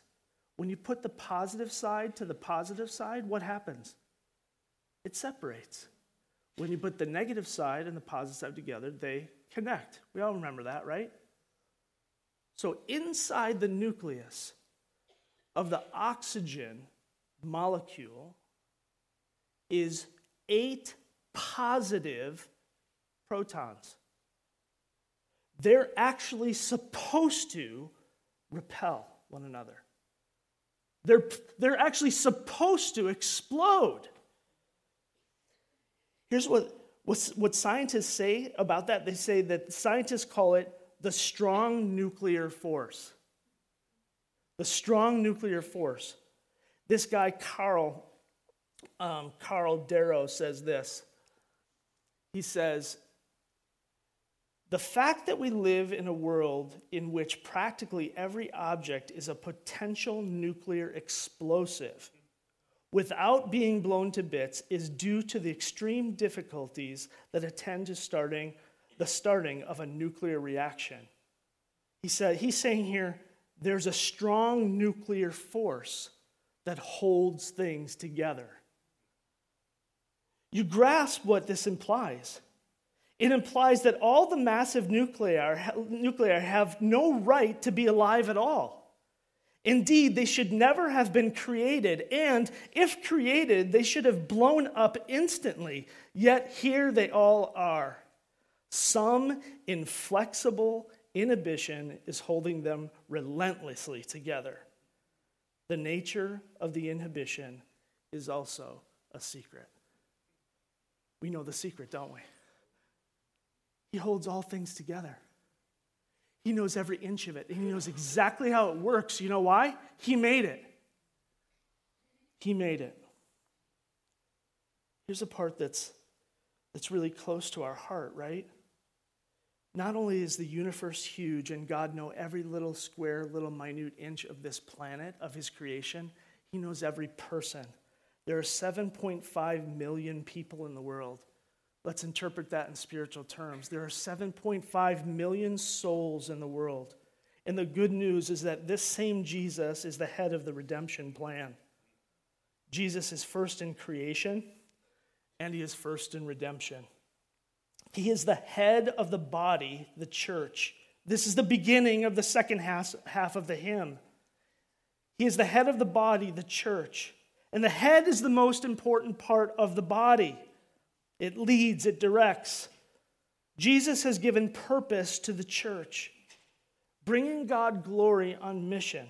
When 0.57 0.69
you 0.69 0.75
put 0.75 1.03
the 1.03 1.09
positive 1.09 1.71
side 1.71 2.15
to 2.17 2.25
the 2.25 2.33
positive 2.33 2.91
side, 2.91 3.25
what 3.25 3.41
happens? 3.41 3.95
It 5.05 5.15
separates. 5.15 5.87
When 6.57 6.71
you 6.71 6.77
put 6.77 6.97
the 6.97 7.05
negative 7.05 7.47
side 7.47 7.87
and 7.87 7.95
the 7.95 8.01
positive 8.01 8.35
side 8.35 8.55
together, 8.55 8.89
they 8.89 9.29
connect. 9.53 9.99
We 10.13 10.21
all 10.21 10.33
remember 10.33 10.63
that, 10.63 10.85
right? 10.85 11.11
So, 12.57 12.79
inside 12.89 13.61
the 13.61 13.69
nucleus 13.69 14.51
of 15.55 15.69
the 15.69 15.81
oxygen 15.93 16.81
molecule 17.41 18.35
is 19.69 20.07
eight 20.49 20.93
positive 21.33 22.45
protons. 23.29 23.95
They're 25.59 25.89
actually 25.97 26.53
supposed 26.53 27.51
to 27.51 27.89
repel 28.51 29.07
one 29.29 29.43
another. 29.43 29.75
They're, 31.05 31.29
they're 31.57 31.79
actually 31.79 32.11
supposed 32.11 32.95
to 32.95 33.07
explode. 33.07 34.07
Here's 36.29 36.47
what, 36.47 36.75
what, 37.03 37.31
what 37.35 37.55
scientists 37.55 38.07
say 38.07 38.53
about 38.57 38.87
that 38.87 39.05
they 39.05 39.13
say 39.13 39.41
that 39.41 39.73
scientists 39.73 40.25
call 40.25 40.55
it 40.55 40.71
the 41.01 41.11
strong 41.11 41.95
nuclear 41.95 42.49
force. 42.49 43.13
The 44.57 44.65
strong 44.65 45.23
nuclear 45.23 45.61
force. 45.61 46.15
This 46.87 47.05
guy, 47.05 47.31
Carl, 47.31 48.03
um, 48.99 49.31
Karl 49.39 49.77
Darrow, 49.77 50.27
says 50.27 50.63
this. 50.63 51.03
He 52.33 52.41
says, 52.41 52.97
the 54.69 54.79
fact 54.79 55.25
that 55.25 55.39
we 55.39 55.49
live 55.49 55.93
in 55.93 56.07
a 56.07 56.13
world 56.13 56.79
in 56.91 57.11
which 57.11 57.43
practically 57.43 58.13
every 58.15 58.51
object 58.53 59.11
is 59.11 59.27
a 59.27 59.35
potential 59.35 60.21
nuclear 60.21 60.89
explosive 60.91 62.11
without 62.91 63.51
being 63.51 63.81
blown 63.81 64.11
to 64.11 64.23
bits 64.23 64.63
is 64.69 64.89
due 64.89 65.21
to 65.23 65.39
the 65.39 65.49
extreme 65.49 66.13
difficulties 66.13 67.07
that 67.31 67.43
attend 67.43 67.87
to 67.87 67.95
starting 67.95 68.53
the 68.97 69.07
starting 69.07 69.63
of 69.63 69.79
a 69.79 69.85
nuclear 69.85 70.39
reaction. 70.39 70.99
He 72.03 72.09
said, 72.09 72.35
he's 72.37 72.57
saying 72.57 72.85
here, 72.85 73.19
there's 73.61 73.87
a 73.87 73.93
strong 73.93 74.77
nuclear 74.77 75.31
force 75.31 76.09
that 76.65 76.79
holds 76.79 77.49
things 77.49 77.95
together. 77.95 78.49
You 80.51 80.63
grasp 80.63 81.23
what 81.25 81.47
this 81.47 81.65
implies. 81.65 82.41
It 83.19 83.33
implies 83.33 83.81
that 83.81 83.99
all 84.01 84.27
the 84.27 84.37
massive 84.37 84.89
nuclei, 84.89 85.33
have 85.35 86.81
no 86.81 87.19
right 87.19 87.61
to 87.61 87.71
be 87.71 87.87
alive 87.87 88.29
at 88.29 88.37
all. 88.37 88.79
Indeed, 89.65 90.15
they 90.15 90.25
should 90.25 90.53
never 90.53 90.89
have 90.89 91.11
been 91.11 91.33
created, 91.33 92.05
and 92.13 92.49
if 92.71 93.03
created, 93.03 93.73
they 93.73 93.83
should 93.83 94.05
have 94.05 94.27
blown 94.27 94.67
up 94.73 94.97
instantly. 95.09 95.87
Yet 96.13 96.53
here 96.53 96.93
they 96.93 97.09
all 97.09 97.51
are. 97.57 97.97
Some 98.71 99.41
inflexible 99.67 100.89
inhibition 101.13 101.99
is 102.07 102.21
holding 102.21 102.63
them 102.63 102.89
relentlessly 103.09 104.01
together. 104.01 104.59
The 105.67 105.77
nature 105.77 106.41
of 106.61 106.73
the 106.73 106.89
inhibition 106.89 107.61
is 108.13 108.29
also 108.29 108.81
a 109.11 109.19
secret. 109.19 109.67
We 111.21 111.29
know 111.29 111.43
the 111.43 111.51
secret, 111.51 111.91
don't 111.91 112.13
we? 112.13 112.21
He 113.91 113.97
holds 113.97 114.27
all 114.27 114.41
things 114.41 114.73
together. 114.73 115.17
He 116.43 116.53
knows 116.53 116.77
every 116.77 116.97
inch 116.97 117.27
of 117.27 117.37
it, 117.37 117.47
He 117.49 117.59
knows 117.59 117.87
exactly 117.87 118.51
how 118.51 118.69
it 118.69 118.77
works. 118.77 119.21
You 119.21 119.29
know 119.29 119.41
why? 119.41 119.75
He 119.97 120.15
made 120.15 120.45
it. 120.45 120.63
He 122.39 122.53
made 122.53 122.81
it. 122.81 122.97
Here's 125.07 125.21
a 125.21 125.27
part 125.27 125.57
that's, 125.57 125.91
that's 126.73 126.91
really 126.91 127.09
close 127.09 127.49
to 127.51 127.63
our 127.63 127.73
heart, 127.73 128.13
right? 128.15 128.47
Not 129.75 129.95
only 129.95 130.21
is 130.21 130.37
the 130.37 130.45
universe 130.45 131.03
huge 131.03 131.51
and 131.51 131.67
God 131.67 131.93
know 131.93 132.09
every 132.09 132.43
little 132.43 132.73
square, 132.73 133.25
little 133.25 133.51
minute 133.51 133.93
inch 133.97 134.25
of 134.25 134.41
this 134.41 134.59
planet, 134.59 135.15
of 135.19 135.33
his 135.33 135.49
creation, 135.49 136.11
he 136.51 136.57
knows 136.57 136.81
every 136.81 137.07
person. 137.07 137.65
There 138.25 138.37
are 138.37 138.43
7.5 138.43 139.77
million 139.77 140.23
people 140.23 140.65
in 140.65 140.75
the 140.75 140.81
world. 140.81 141.19
Let's 141.83 142.03
interpret 142.03 142.49
that 142.49 142.67
in 142.67 142.75
spiritual 142.75 143.23
terms. 143.23 143.69
There 143.69 143.83
are 143.83 143.87
7.5 143.87 145.05
million 145.05 145.57
souls 145.57 146.29
in 146.29 146.39
the 146.39 146.47
world. 146.47 146.95
And 147.45 147.57
the 147.57 147.65
good 147.65 147.91
news 147.91 148.29
is 148.29 148.41
that 148.43 148.67
this 148.67 148.83
same 148.83 149.23
Jesus 149.23 149.85
is 149.85 149.97
the 149.97 150.05
head 150.05 150.33
of 150.33 150.45
the 150.45 150.53
redemption 150.53 151.13
plan. 151.13 151.55
Jesus 152.69 153.11
is 153.11 153.23
first 153.23 153.61
in 153.61 153.73
creation, 153.73 154.43
and 155.39 155.53
he 155.53 155.61
is 155.61 155.73
first 155.73 156.13
in 156.13 156.25
redemption. 156.25 156.83
He 157.93 158.09
is 158.11 158.25
the 158.25 158.35
head 158.35 158.89
of 158.89 159.09
the 159.09 159.17
body, 159.17 159.87
the 159.97 160.05
church. 160.05 160.75
This 161.05 161.25
is 161.25 161.33
the 161.33 161.41
beginning 161.41 162.05
of 162.05 162.15
the 162.15 162.21
second 162.21 162.59
half, 162.59 163.35
of 163.35 163.47
the 163.47 163.55
hymn. 163.55 163.97
He 165.17 165.25
is 165.25 165.37
the 165.37 165.45
head 165.45 165.67
of 165.67 165.79
the 165.79 165.85
body, 165.85 166.29
the 166.29 166.43
church. 166.43 167.15
And 167.51 167.63
the 167.63 167.69
head 167.69 168.07
is 168.07 168.21
the 168.21 168.29
most 168.29 168.63
important 168.63 169.17
part 169.17 169.55
of 169.57 169.75
the 169.75 169.81
body. 169.81 170.37
It 171.19 171.37
leads, 171.37 171.85
it 171.85 171.99
directs. 171.99 172.69
Jesus 173.57 174.03
has 174.03 174.19
given 174.19 174.49
purpose 174.49 175.19
to 175.19 175.33
the 175.33 175.43
church, 175.43 176.11
bringing 177.05 177.45
God 177.45 177.83
glory 177.83 178.37
on 178.39 178.69
mission. 178.69 179.07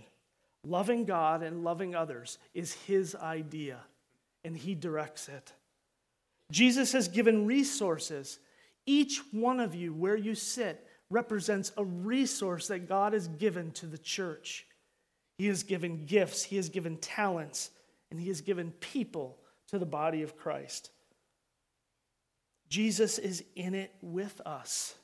Loving 0.65 1.05
God 1.05 1.41
and 1.41 1.63
loving 1.63 1.95
others 1.95 2.37
is 2.53 2.73
his 2.73 3.15
idea, 3.15 3.79
and 4.43 4.57
he 4.57 4.75
directs 4.75 5.29
it. 5.29 5.53
Jesus 6.51 6.91
has 6.91 7.07
given 7.07 7.45
resources. 7.45 8.39
Each 8.85 9.21
one 9.31 9.59
of 9.59 9.75
you, 9.75 9.93
where 9.93 10.17
you 10.17 10.35
sit, 10.35 10.85
represents 11.09 11.71
a 11.77 11.85
resource 11.85 12.67
that 12.67 12.89
God 12.89 13.13
has 13.13 13.27
given 13.27 13.71
to 13.73 13.85
the 13.85 13.97
church. 13.97 14.65
He 15.37 15.47
has 15.47 15.63
given 15.63 16.05
gifts, 16.05 16.43
He 16.43 16.57
has 16.57 16.69
given 16.69 16.97
talents, 16.97 17.71
and 18.11 18.19
He 18.19 18.27
has 18.27 18.41
given 18.41 18.71
people 18.79 19.37
to 19.69 19.79
the 19.79 19.85
body 19.85 20.23
of 20.23 20.37
Christ. 20.37 20.91
Jesus 22.69 23.17
is 23.17 23.43
in 23.55 23.73
it 23.75 23.93
with 24.01 24.39
us. 24.45 24.95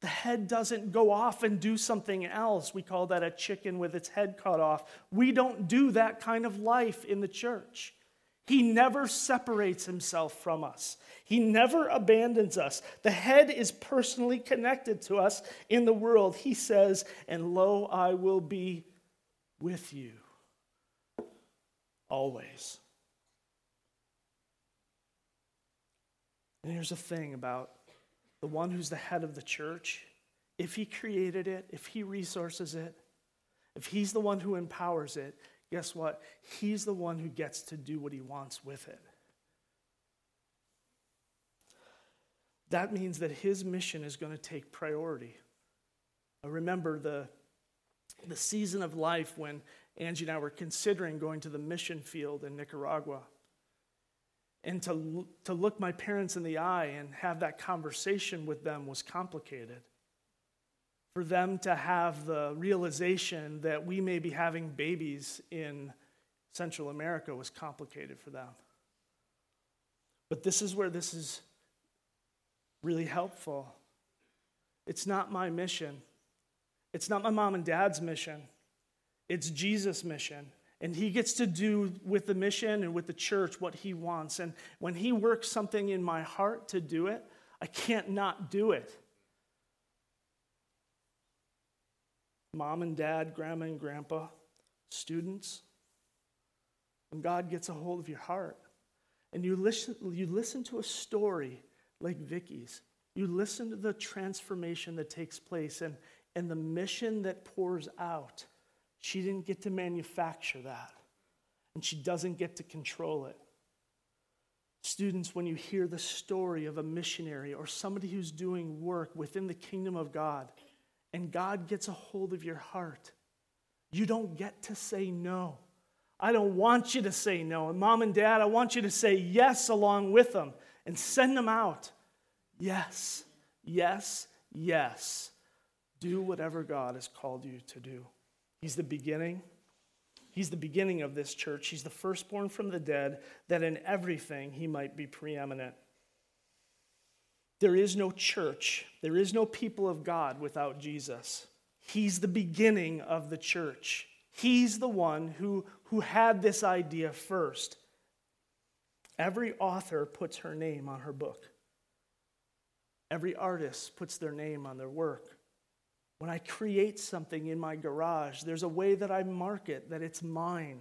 The 0.00 0.06
head 0.06 0.48
doesn't 0.48 0.92
go 0.92 1.10
off 1.10 1.42
and 1.42 1.58
do 1.58 1.76
something 1.76 2.26
else. 2.26 2.74
We 2.74 2.82
call 2.82 3.06
that 3.06 3.22
a 3.22 3.30
chicken 3.30 3.78
with 3.78 3.94
its 3.94 4.08
head 4.08 4.36
cut 4.42 4.60
off. 4.60 4.84
We 5.10 5.32
don't 5.32 5.66
do 5.66 5.92
that 5.92 6.20
kind 6.20 6.44
of 6.44 6.60
life 6.60 7.04
in 7.04 7.20
the 7.20 7.28
church. 7.28 7.94
He 8.46 8.62
never 8.62 9.08
separates 9.08 9.86
himself 9.86 10.34
from 10.42 10.62
us. 10.62 10.98
He 11.24 11.40
never 11.40 11.88
abandons 11.88 12.58
us. 12.58 12.82
The 13.02 13.10
head 13.10 13.50
is 13.50 13.72
personally 13.72 14.38
connected 14.38 15.00
to 15.02 15.16
us 15.16 15.40
in 15.70 15.86
the 15.86 15.94
world. 15.94 16.36
He 16.36 16.52
says, 16.52 17.06
And 17.26 17.54
lo, 17.54 17.86
I 17.86 18.12
will 18.12 18.42
be 18.42 18.84
with 19.58 19.94
you 19.94 20.12
always. 22.10 22.78
And 26.64 26.72
here's 26.72 26.88
the 26.88 26.96
thing 26.96 27.34
about 27.34 27.70
the 28.40 28.46
one 28.46 28.70
who's 28.70 28.88
the 28.88 28.96
head 28.96 29.22
of 29.22 29.34
the 29.34 29.42
church 29.42 30.06
if 30.56 30.74
he 30.76 30.84
created 30.84 31.46
it, 31.46 31.66
if 31.70 31.86
he 31.86 32.02
resources 32.02 32.74
it, 32.74 32.94
if 33.76 33.86
he's 33.86 34.12
the 34.12 34.20
one 34.20 34.40
who 34.40 34.54
empowers 34.54 35.16
it, 35.16 35.36
guess 35.70 35.94
what? 35.94 36.22
He's 36.60 36.84
the 36.84 36.94
one 36.94 37.18
who 37.18 37.28
gets 37.28 37.62
to 37.62 37.76
do 37.76 37.98
what 37.98 38.12
he 38.12 38.20
wants 38.20 38.64
with 38.64 38.88
it. 38.88 39.00
That 42.70 42.92
means 42.92 43.18
that 43.18 43.30
his 43.30 43.64
mission 43.64 44.04
is 44.04 44.16
going 44.16 44.32
to 44.32 44.38
take 44.38 44.72
priority. 44.72 45.36
I 46.44 46.46
remember 46.46 46.98
the, 46.98 47.28
the 48.26 48.36
season 48.36 48.82
of 48.82 48.96
life 48.96 49.36
when 49.36 49.60
Angie 49.96 50.24
and 50.24 50.32
I 50.32 50.38
were 50.38 50.50
considering 50.50 51.18
going 51.18 51.40
to 51.40 51.48
the 51.48 51.58
mission 51.58 52.00
field 52.00 52.44
in 52.44 52.56
Nicaragua. 52.56 53.20
And 54.64 54.82
to, 54.84 55.26
to 55.44 55.52
look 55.52 55.78
my 55.78 55.92
parents 55.92 56.36
in 56.36 56.42
the 56.42 56.58
eye 56.58 56.86
and 56.86 57.14
have 57.14 57.40
that 57.40 57.58
conversation 57.58 58.46
with 58.46 58.64
them 58.64 58.86
was 58.86 59.02
complicated. 59.02 59.82
For 61.14 61.22
them 61.22 61.58
to 61.60 61.74
have 61.74 62.26
the 62.26 62.54
realization 62.56 63.60
that 63.60 63.84
we 63.86 64.00
may 64.00 64.18
be 64.18 64.30
having 64.30 64.70
babies 64.70 65.40
in 65.50 65.92
Central 66.54 66.88
America 66.88 67.34
was 67.34 67.50
complicated 67.50 68.18
for 68.18 68.30
them. 68.30 68.48
But 70.30 70.42
this 70.42 70.62
is 70.62 70.74
where 70.74 70.90
this 70.90 71.12
is 71.12 71.42
really 72.82 73.04
helpful. 73.04 73.72
It's 74.86 75.06
not 75.06 75.30
my 75.30 75.50
mission, 75.50 76.02
it's 76.92 77.10
not 77.10 77.22
my 77.22 77.30
mom 77.30 77.54
and 77.54 77.64
dad's 77.64 78.00
mission, 78.00 78.42
it's 79.28 79.50
Jesus' 79.50 80.04
mission. 80.04 80.46
And 80.80 80.94
he 80.94 81.10
gets 81.10 81.34
to 81.34 81.46
do 81.46 81.92
with 82.04 82.26
the 82.26 82.34
mission 82.34 82.82
and 82.82 82.92
with 82.92 83.06
the 83.06 83.12
church 83.12 83.60
what 83.60 83.74
he 83.74 83.94
wants. 83.94 84.38
And 84.38 84.52
when 84.80 84.94
he 84.94 85.12
works 85.12 85.48
something 85.48 85.88
in 85.88 86.02
my 86.02 86.22
heart 86.22 86.68
to 86.68 86.80
do 86.80 87.06
it, 87.06 87.24
I 87.60 87.66
can't 87.66 88.10
not 88.10 88.50
do 88.50 88.72
it. 88.72 88.94
Mom 92.54 92.82
and 92.82 92.96
dad, 92.96 93.34
grandma 93.34 93.66
and 93.66 93.80
grandpa, 93.80 94.28
students, 94.90 95.62
when 97.10 97.20
God 97.20 97.50
gets 97.50 97.68
a 97.68 97.72
hold 97.72 98.00
of 98.00 98.08
your 98.08 98.18
heart 98.18 98.58
and 99.32 99.44
you 99.44 99.56
listen, 99.56 99.96
you 100.12 100.26
listen 100.26 100.62
to 100.64 100.78
a 100.78 100.82
story 100.82 101.62
like 102.00 102.18
Vicky's, 102.18 102.82
you 103.14 103.26
listen 103.26 103.70
to 103.70 103.76
the 103.76 103.92
transformation 103.92 104.96
that 104.96 105.10
takes 105.10 105.38
place 105.38 105.80
and, 105.80 105.96
and 106.36 106.50
the 106.50 106.56
mission 106.56 107.22
that 107.22 107.44
pours 107.44 107.88
out 107.98 108.44
she 109.04 109.20
didn't 109.20 109.44
get 109.44 109.60
to 109.60 109.70
manufacture 109.70 110.62
that, 110.62 110.90
and 111.74 111.84
she 111.84 111.94
doesn't 111.94 112.38
get 112.38 112.56
to 112.56 112.62
control 112.62 113.26
it. 113.26 113.36
Students, 114.82 115.34
when 115.34 115.44
you 115.44 115.54
hear 115.54 115.86
the 115.86 115.98
story 115.98 116.64
of 116.64 116.78
a 116.78 116.82
missionary 116.82 117.52
or 117.52 117.66
somebody 117.66 118.08
who's 118.08 118.32
doing 118.32 118.80
work 118.80 119.10
within 119.14 119.46
the 119.46 119.52
kingdom 119.52 119.94
of 119.94 120.10
God, 120.10 120.48
and 121.12 121.30
God 121.30 121.68
gets 121.68 121.86
a 121.88 121.92
hold 121.92 122.32
of 122.32 122.44
your 122.44 122.56
heart, 122.56 123.12
you 123.92 124.06
don't 124.06 124.38
get 124.38 124.62
to 124.62 124.74
say 124.74 125.10
no. 125.10 125.58
I 126.18 126.32
don't 126.32 126.56
want 126.56 126.94
you 126.94 127.02
to 127.02 127.12
say 127.12 127.42
no. 127.42 127.68
And 127.68 127.78
mom 127.78 128.00
and 128.00 128.14
dad, 128.14 128.40
I 128.40 128.46
want 128.46 128.74
you 128.74 128.80
to 128.80 128.90
say 128.90 129.16
yes 129.16 129.68
along 129.68 130.12
with 130.12 130.32
them 130.32 130.54
and 130.86 130.98
send 130.98 131.36
them 131.36 131.50
out. 131.50 131.90
Yes, 132.58 133.22
yes, 133.62 134.28
yes. 134.50 135.30
Do 136.00 136.22
whatever 136.22 136.62
God 136.62 136.94
has 136.94 137.06
called 137.06 137.44
you 137.44 137.60
to 137.66 137.80
do. 137.80 138.06
He's 138.64 138.76
the 138.76 138.82
beginning. 138.82 139.42
He's 140.30 140.48
the 140.48 140.56
beginning 140.56 141.02
of 141.02 141.14
this 141.14 141.34
church. 141.34 141.68
He's 141.68 141.82
the 141.82 141.90
firstborn 141.90 142.48
from 142.48 142.70
the 142.70 142.80
dead, 142.80 143.18
that 143.48 143.62
in 143.62 143.78
everything 143.84 144.52
he 144.52 144.66
might 144.66 144.96
be 144.96 145.06
preeminent. 145.06 145.74
There 147.60 147.76
is 147.76 147.94
no 147.94 148.10
church, 148.10 148.86
there 149.02 149.18
is 149.18 149.34
no 149.34 149.44
people 149.44 149.86
of 149.86 150.02
God 150.02 150.40
without 150.40 150.80
Jesus. 150.80 151.46
He's 151.78 152.20
the 152.20 152.26
beginning 152.26 153.02
of 153.02 153.28
the 153.28 153.36
church. 153.36 154.08
He's 154.32 154.78
the 154.78 154.88
one 154.88 155.34
who, 155.36 155.66
who 155.90 156.00
had 156.00 156.40
this 156.40 156.64
idea 156.64 157.12
first. 157.12 157.76
Every 159.18 159.52
author 159.58 160.06
puts 160.06 160.38
her 160.38 160.54
name 160.54 160.88
on 160.88 161.00
her 161.00 161.12
book. 161.12 161.50
Every 163.10 163.36
artist 163.36 163.94
puts 163.96 164.16
their 164.16 164.32
name 164.32 164.64
on 164.64 164.78
their 164.78 164.88
work. 164.88 165.33
When 166.24 166.32
I 166.32 166.38
create 166.38 166.98
something 166.98 167.48
in 167.48 167.58
my 167.58 167.76
garage, 167.76 168.44
there's 168.44 168.62
a 168.62 168.68
way 168.68 168.94
that 168.94 169.10
I 169.10 169.24
mark 169.24 169.68
it 169.68 169.90
that 169.90 170.00
it's 170.00 170.22
mine. 170.22 170.80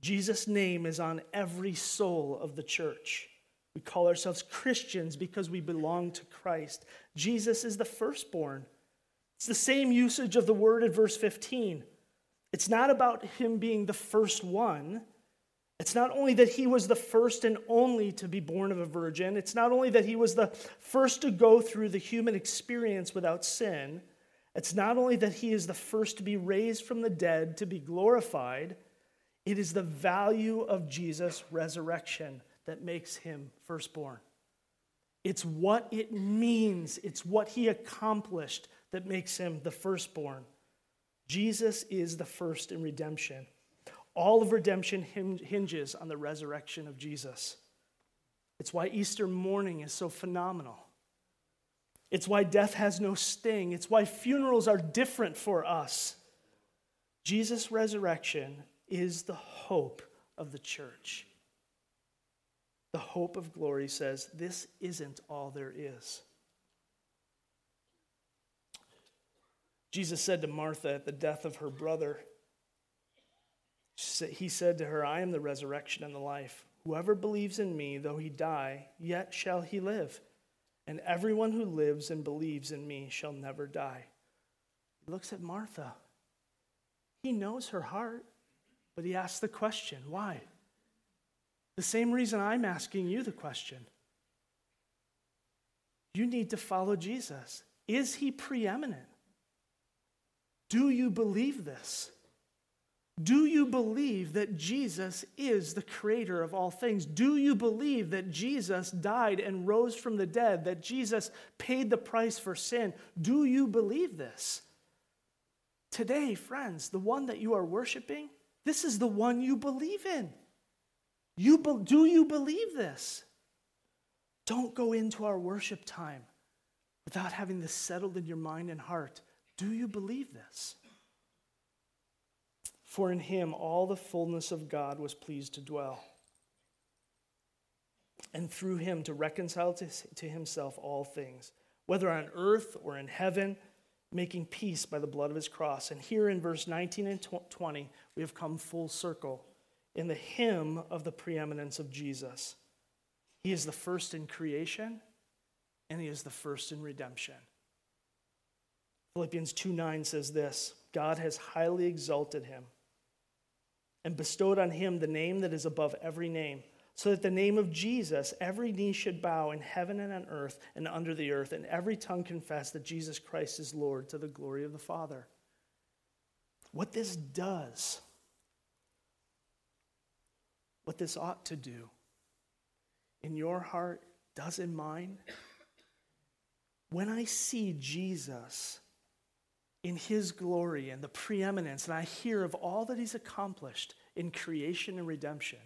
Jesus' 0.00 0.46
name 0.46 0.86
is 0.86 1.00
on 1.00 1.20
every 1.34 1.74
soul 1.74 2.38
of 2.40 2.54
the 2.54 2.62
church. 2.62 3.26
We 3.74 3.80
call 3.80 4.06
ourselves 4.06 4.44
Christians 4.48 5.16
because 5.16 5.50
we 5.50 5.58
belong 5.58 6.12
to 6.12 6.24
Christ. 6.26 6.84
Jesus 7.16 7.64
is 7.64 7.76
the 7.76 7.84
firstborn. 7.84 8.64
It's 9.34 9.46
the 9.46 9.52
same 9.52 9.90
usage 9.90 10.36
of 10.36 10.46
the 10.46 10.54
word 10.54 10.84
in 10.84 10.92
verse 10.92 11.16
15. 11.16 11.82
It's 12.52 12.68
not 12.68 12.88
about 12.88 13.24
him 13.24 13.58
being 13.58 13.84
the 13.84 13.92
first 13.92 14.44
one. 14.44 15.00
It's 15.80 15.96
not 15.96 16.16
only 16.16 16.34
that 16.34 16.50
he 16.50 16.68
was 16.68 16.86
the 16.86 16.94
first 16.94 17.44
and 17.44 17.58
only 17.66 18.12
to 18.12 18.28
be 18.28 18.38
born 18.38 18.70
of 18.70 18.78
a 18.78 18.86
virgin. 18.86 19.36
It's 19.36 19.56
not 19.56 19.72
only 19.72 19.90
that 19.90 20.04
he 20.04 20.14
was 20.14 20.36
the 20.36 20.52
first 20.78 21.20
to 21.22 21.32
go 21.32 21.60
through 21.60 21.88
the 21.88 21.98
human 21.98 22.36
experience 22.36 23.12
without 23.12 23.44
sin. 23.44 24.02
It's 24.56 24.74
not 24.74 24.96
only 24.96 25.16
that 25.16 25.34
he 25.34 25.52
is 25.52 25.66
the 25.66 25.74
first 25.74 26.16
to 26.16 26.22
be 26.22 26.38
raised 26.38 26.84
from 26.84 27.02
the 27.02 27.10
dead 27.10 27.58
to 27.58 27.66
be 27.66 27.78
glorified, 27.78 28.76
it 29.44 29.58
is 29.58 29.72
the 29.72 29.82
value 29.82 30.62
of 30.62 30.88
Jesus' 30.88 31.44
resurrection 31.50 32.42
that 32.64 32.82
makes 32.82 33.16
him 33.16 33.50
firstborn. 33.66 34.18
It's 35.24 35.44
what 35.44 35.86
it 35.90 36.12
means, 36.12 36.98
it's 36.98 37.24
what 37.24 37.48
he 37.48 37.68
accomplished 37.68 38.68
that 38.92 39.06
makes 39.06 39.36
him 39.36 39.60
the 39.62 39.70
firstborn. 39.70 40.44
Jesus 41.28 41.82
is 41.90 42.16
the 42.16 42.24
first 42.24 42.72
in 42.72 42.82
redemption. 42.82 43.46
All 44.14 44.40
of 44.40 44.52
redemption 44.52 45.02
hinges 45.02 45.94
on 45.94 46.08
the 46.08 46.16
resurrection 46.16 46.88
of 46.88 46.96
Jesus. 46.96 47.56
It's 48.58 48.72
why 48.72 48.86
Easter 48.86 49.26
morning 49.26 49.80
is 49.80 49.92
so 49.92 50.08
phenomenal. 50.08 50.85
It's 52.10 52.28
why 52.28 52.44
death 52.44 52.74
has 52.74 53.00
no 53.00 53.14
sting. 53.14 53.72
It's 53.72 53.90
why 53.90 54.04
funerals 54.04 54.68
are 54.68 54.78
different 54.78 55.36
for 55.36 55.64
us. 55.64 56.16
Jesus' 57.24 57.72
resurrection 57.72 58.62
is 58.88 59.22
the 59.22 59.34
hope 59.34 60.02
of 60.38 60.52
the 60.52 60.58
church. 60.58 61.26
The 62.92 62.98
hope 62.98 63.36
of 63.36 63.52
glory 63.52 63.88
says 63.88 64.30
this 64.32 64.68
isn't 64.80 65.20
all 65.28 65.50
there 65.50 65.72
is. 65.76 66.22
Jesus 69.90 70.20
said 70.20 70.42
to 70.42 70.46
Martha 70.46 70.94
at 70.94 71.04
the 71.04 71.12
death 71.12 71.44
of 71.44 71.56
her 71.56 71.70
brother, 71.70 72.20
He 74.30 74.48
said 74.48 74.78
to 74.78 74.84
her, 74.84 75.04
I 75.04 75.22
am 75.22 75.32
the 75.32 75.40
resurrection 75.40 76.04
and 76.04 76.14
the 76.14 76.20
life. 76.20 76.64
Whoever 76.84 77.14
believes 77.14 77.58
in 77.58 77.76
me, 77.76 77.98
though 77.98 78.18
he 78.18 78.28
die, 78.28 78.88
yet 78.98 79.34
shall 79.34 79.62
he 79.62 79.80
live 79.80 80.20
and 80.86 81.00
everyone 81.00 81.52
who 81.52 81.64
lives 81.64 82.10
and 82.10 82.22
believes 82.24 82.72
in 82.72 82.86
me 82.86 83.08
shall 83.10 83.32
never 83.32 83.66
die. 83.66 84.06
He 85.04 85.12
looks 85.12 85.32
at 85.32 85.40
Martha. 85.40 85.94
He 87.22 87.32
knows 87.32 87.68
her 87.68 87.82
heart. 87.82 88.24
But 88.96 89.04
he 89.04 89.14
asks 89.14 89.40
the 89.40 89.48
question 89.48 89.98
why? 90.08 90.40
The 91.76 91.82
same 91.82 92.10
reason 92.10 92.40
I'm 92.40 92.64
asking 92.64 93.08
you 93.08 93.22
the 93.22 93.32
question. 93.32 93.86
You 96.14 96.26
need 96.26 96.50
to 96.50 96.56
follow 96.56 96.96
Jesus. 96.96 97.62
Is 97.86 98.14
he 98.14 98.30
preeminent? 98.30 99.06
Do 100.70 100.88
you 100.88 101.10
believe 101.10 101.66
this? 101.66 102.10
Do 103.22 103.46
you 103.46 103.66
believe 103.66 104.34
that 104.34 104.56
Jesus 104.56 105.24
is 105.38 105.72
the 105.72 105.82
creator 105.82 106.42
of 106.42 106.52
all 106.52 106.70
things? 106.70 107.06
Do 107.06 107.38
you 107.38 107.54
believe 107.54 108.10
that 108.10 108.30
Jesus 108.30 108.90
died 108.90 109.40
and 109.40 109.66
rose 109.66 109.96
from 109.96 110.16
the 110.16 110.26
dead, 110.26 110.64
that 110.64 110.82
Jesus 110.82 111.30
paid 111.56 111.88
the 111.88 111.96
price 111.96 112.38
for 112.38 112.54
sin? 112.54 112.92
Do 113.20 113.44
you 113.44 113.66
believe 113.66 114.18
this? 114.18 114.60
Today, 115.90 116.34
friends, 116.34 116.90
the 116.90 116.98
one 116.98 117.26
that 117.26 117.38
you 117.38 117.54
are 117.54 117.64
worshiping, 117.64 118.28
this 118.66 118.84
is 118.84 118.98
the 118.98 119.06
one 119.06 119.40
you 119.40 119.56
believe 119.56 120.04
in. 120.04 120.30
You 121.38 121.56
be, 121.58 121.74
do 121.84 122.04
you 122.04 122.26
believe 122.26 122.74
this? 122.76 123.24
Don't 124.46 124.74
go 124.74 124.92
into 124.92 125.24
our 125.24 125.38
worship 125.38 125.80
time 125.86 126.22
without 127.06 127.32
having 127.32 127.60
this 127.60 127.72
settled 127.72 128.18
in 128.18 128.26
your 128.26 128.36
mind 128.36 128.68
and 128.68 128.80
heart. 128.80 129.22
Do 129.56 129.72
you 129.72 129.88
believe 129.88 130.34
this? 130.34 130.74
For 132.96 133.12
in 133.12 133.20
him 133.20 133.52
all 133.52 133.86
the 133.86 133.94
fullness 133.94 134.52
of 134.52 134.70
God 134.70 134.98
was 134.98 135.12
pleased 135.12 135.52
to 135.52 135.60
dwell, 135.60 136.02
and 138.32 138.50
through 138.50 138.78
him 138.78 139.02
to 139.02 139.12
reconcile 139.12 139.74
to, 139.74 140.26
himself 140.26 140.78
all 140.78 141.04
things, 141.04 141.52
whether 141.84 142.10
on 142.10 142.30
earth 142.34 142.74
or 142.82 142.96
in 142.96 143.06
heaven, 143.06 143.58
making 144.12 144.46
peace 144.46 144.86
by 144.86 144.98
the 144.98 145.06
blood 145.06 145.28
of 145.28 145.36
his 145.36 145.46
cross. 145.46 145.90
And 145.90 146.00
here 146.00 146.30
in 146.30 146.40
verse 146.40 146.66
19 146.66 147.06
and 147.06 147.28
20, 147.50 147.90
we 148.14 148.22
have 148.22 148.32
come 148.32 148.56
full 148.56 148.88
circle 148.88 149.44
in 149.94 150.08
the 150.08 150.14
hymn 150.14 150.82
of 150.90 151.04
the 151.04 151.12
preeminence 151.12 151.78
of 151.78 151.90
Jesus. 151.90 152.56
He 153.44 153.52
is 153.52 153.66
the 153.66 153.72
first 153.72 154.14
in 154.14 154.26
creation, 154.26 155.02
and 155.90 156.00
he 156.00 156.06
is 156.06 156.22
the 156.22 156.30
first 156.30 156.72
in 156.72 156.80
redemption. 156.80 157.34
Philippians 159.16 159.52
2 159.52 159.74
9 159.74 160.02
says 160.02 160.32
this 160.32 160.72
God 160.94 161.18
has 161.18 161.36
highly 161.36 161.84
exalted 161.84 162.46
him 162.46 162.64
and 164.06 164.16
bestowed 164.16 164.56
on 164.56 164.70
him 164.70 165.00
the 165.00 165.06
name 165.08 165.40
that 165.40 165.52
is 165.52 165.66
above 165.66 165.92
every 166.00 166.28
name, 166.28 166.62
so 166.94 167.10
that 167.10 167.22
the 167.22 167.30
name 167.30 167.58
of 167.58 167.72
Jesus 167.72 168.32
every 168.40 168.70
knee 168.70 168.92
should 168.92 169.20
bow 169.20 169.50
in 169.50 169.60
heaven 169.60 169.98
and 169.98 170.12
on 170.12 170.26
earth 170.30 170.60
and 170.76 170.86
under 170.86 171.12
the 171.12 171.32
earth, 171.32 171.50
and 171.50 171.66
every 171.66 171.96
tongue 171.96 172.22
confess 172.22 172.70
that 172.70 172.84
Jesus 172.84 173.18
Christ 173.18 173.58
is 173.58 173.74
Lord 173.74 174.08
to 174.10 174.18
the 174.18 174.28
glory 174.28 174.64
of 174.64 174.72
the 174.72 174.78
Father. 174.78 175.26
What 176.70 176.92
this 176.92 177.16
does, 177.16 178.00
what 180.84 180.98
this 180.98 181.16
ought 181.16 181.44
to 181.46 181.56
do 181.56 181.90
in 183.24 183.36
your 183.36 183.58
heart, 183.58 184.04
does 184.36 184.60
in 184.60 184.72
mine, 184.72 185.18
when 186.90 187.08
I 187.08 187.24
see 187.24 187.74
Jesus 187.76 188.78
in 189.86 189.96
his 189.96 190.32
glory 190.32 190.90
and 190.90 191.00
the 191.00 191.08
preeminence, 191.08 191.84
and 191.86 191.94
I 191.94 192.02
hear 192.02 192.42
of 192.42 192.54
all 192.54 192.84
that 192.86 192.98
he's 192.98 193.14
accomplished 193.14 193.94
in 194.16 194.30
creation 194.30 194.98
and 194.98 195.06
redemption, 195.06 195.60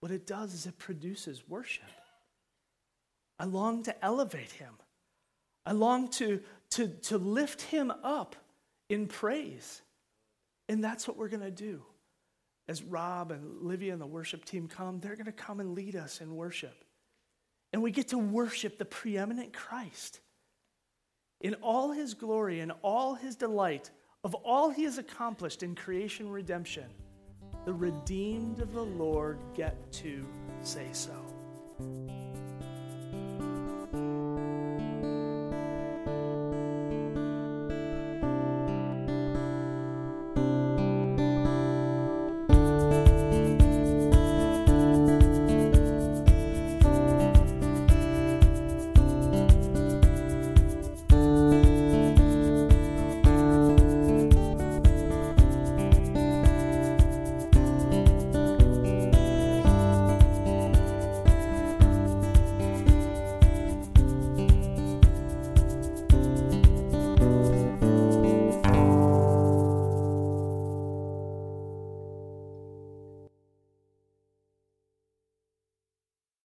what 0.00 0.12
it 0.12 0.26
does 0.26 0.52
is 0.52 0.66
it 0.66 0.78
produces 0.78 1.48
worship. 1.48 1.90
I 3.38 3.44
long 3.44 3.82
to 3.84 4.04
elevate 4.04 4.52
him. 4.52 4.74
I 5.64 5.72
long 5.72 6.08
to, 6.12 6.40
to, 6.72 6.88
to 6.88 7.16
lift 7.16 7.62
him 7.62 7.90
up 8.02 8.36
in 8.88 9.06
praise. 9.06 9.80
And 10.68 10.84
that's 10.84 11.08
what 11.08 11.16
we're 11.16 11.28
going 11.28 11.40
to 11.40 11.50
do. 11.50 11.82
As 12.68 12.82
Rob 12.82 13.32
and 13.32 13.62
Livia 13.62 13.92
and 13.92 14.00
the 14.00 14.06
worship 14.06 14.44
team 14.44 14.68
come, 14.68 15.00
they're 15.00 15.16
going 15.16 15.26
to 15.26 15.32
come 15.32 15.60
and 15.60 15.74
lead 15.74 15.96
us 15.96 16.20
in 16.20 16.36
worship. 16.36 16.84
And 17.72 17.82
we 17.82 17.90
get 17.90 18.08
to 18.08 18.18
worship 18.18 18.78
the 18.78 18.84
preeminent 18.84 19.52
Christ 19.52 20.20
in 21.40 21.54
all 21.54 21.90
his 21.92 22.14
glory 22.14 22.60
and 22.60 22.72
all 22.82 23.14
his 23.14 23.36
delight 23.36 23.90
of 24.22 24.34
all 24.34 24.70
he 24.70 24.84
has 24.84 24.98
accomplished 24.98 25.62
in 25.62 25.74
creation 25.74 26.28
redemption, 26.30 26.84
the 27.64 27.72
redeemed 27.72 28.60
of 28.60 28.72
the 28.72 28.84
Lord 28.84 29.38
get 29.54 29.90
to 29.92 30.26
say 30.62 30.88
so. 30.92 31.29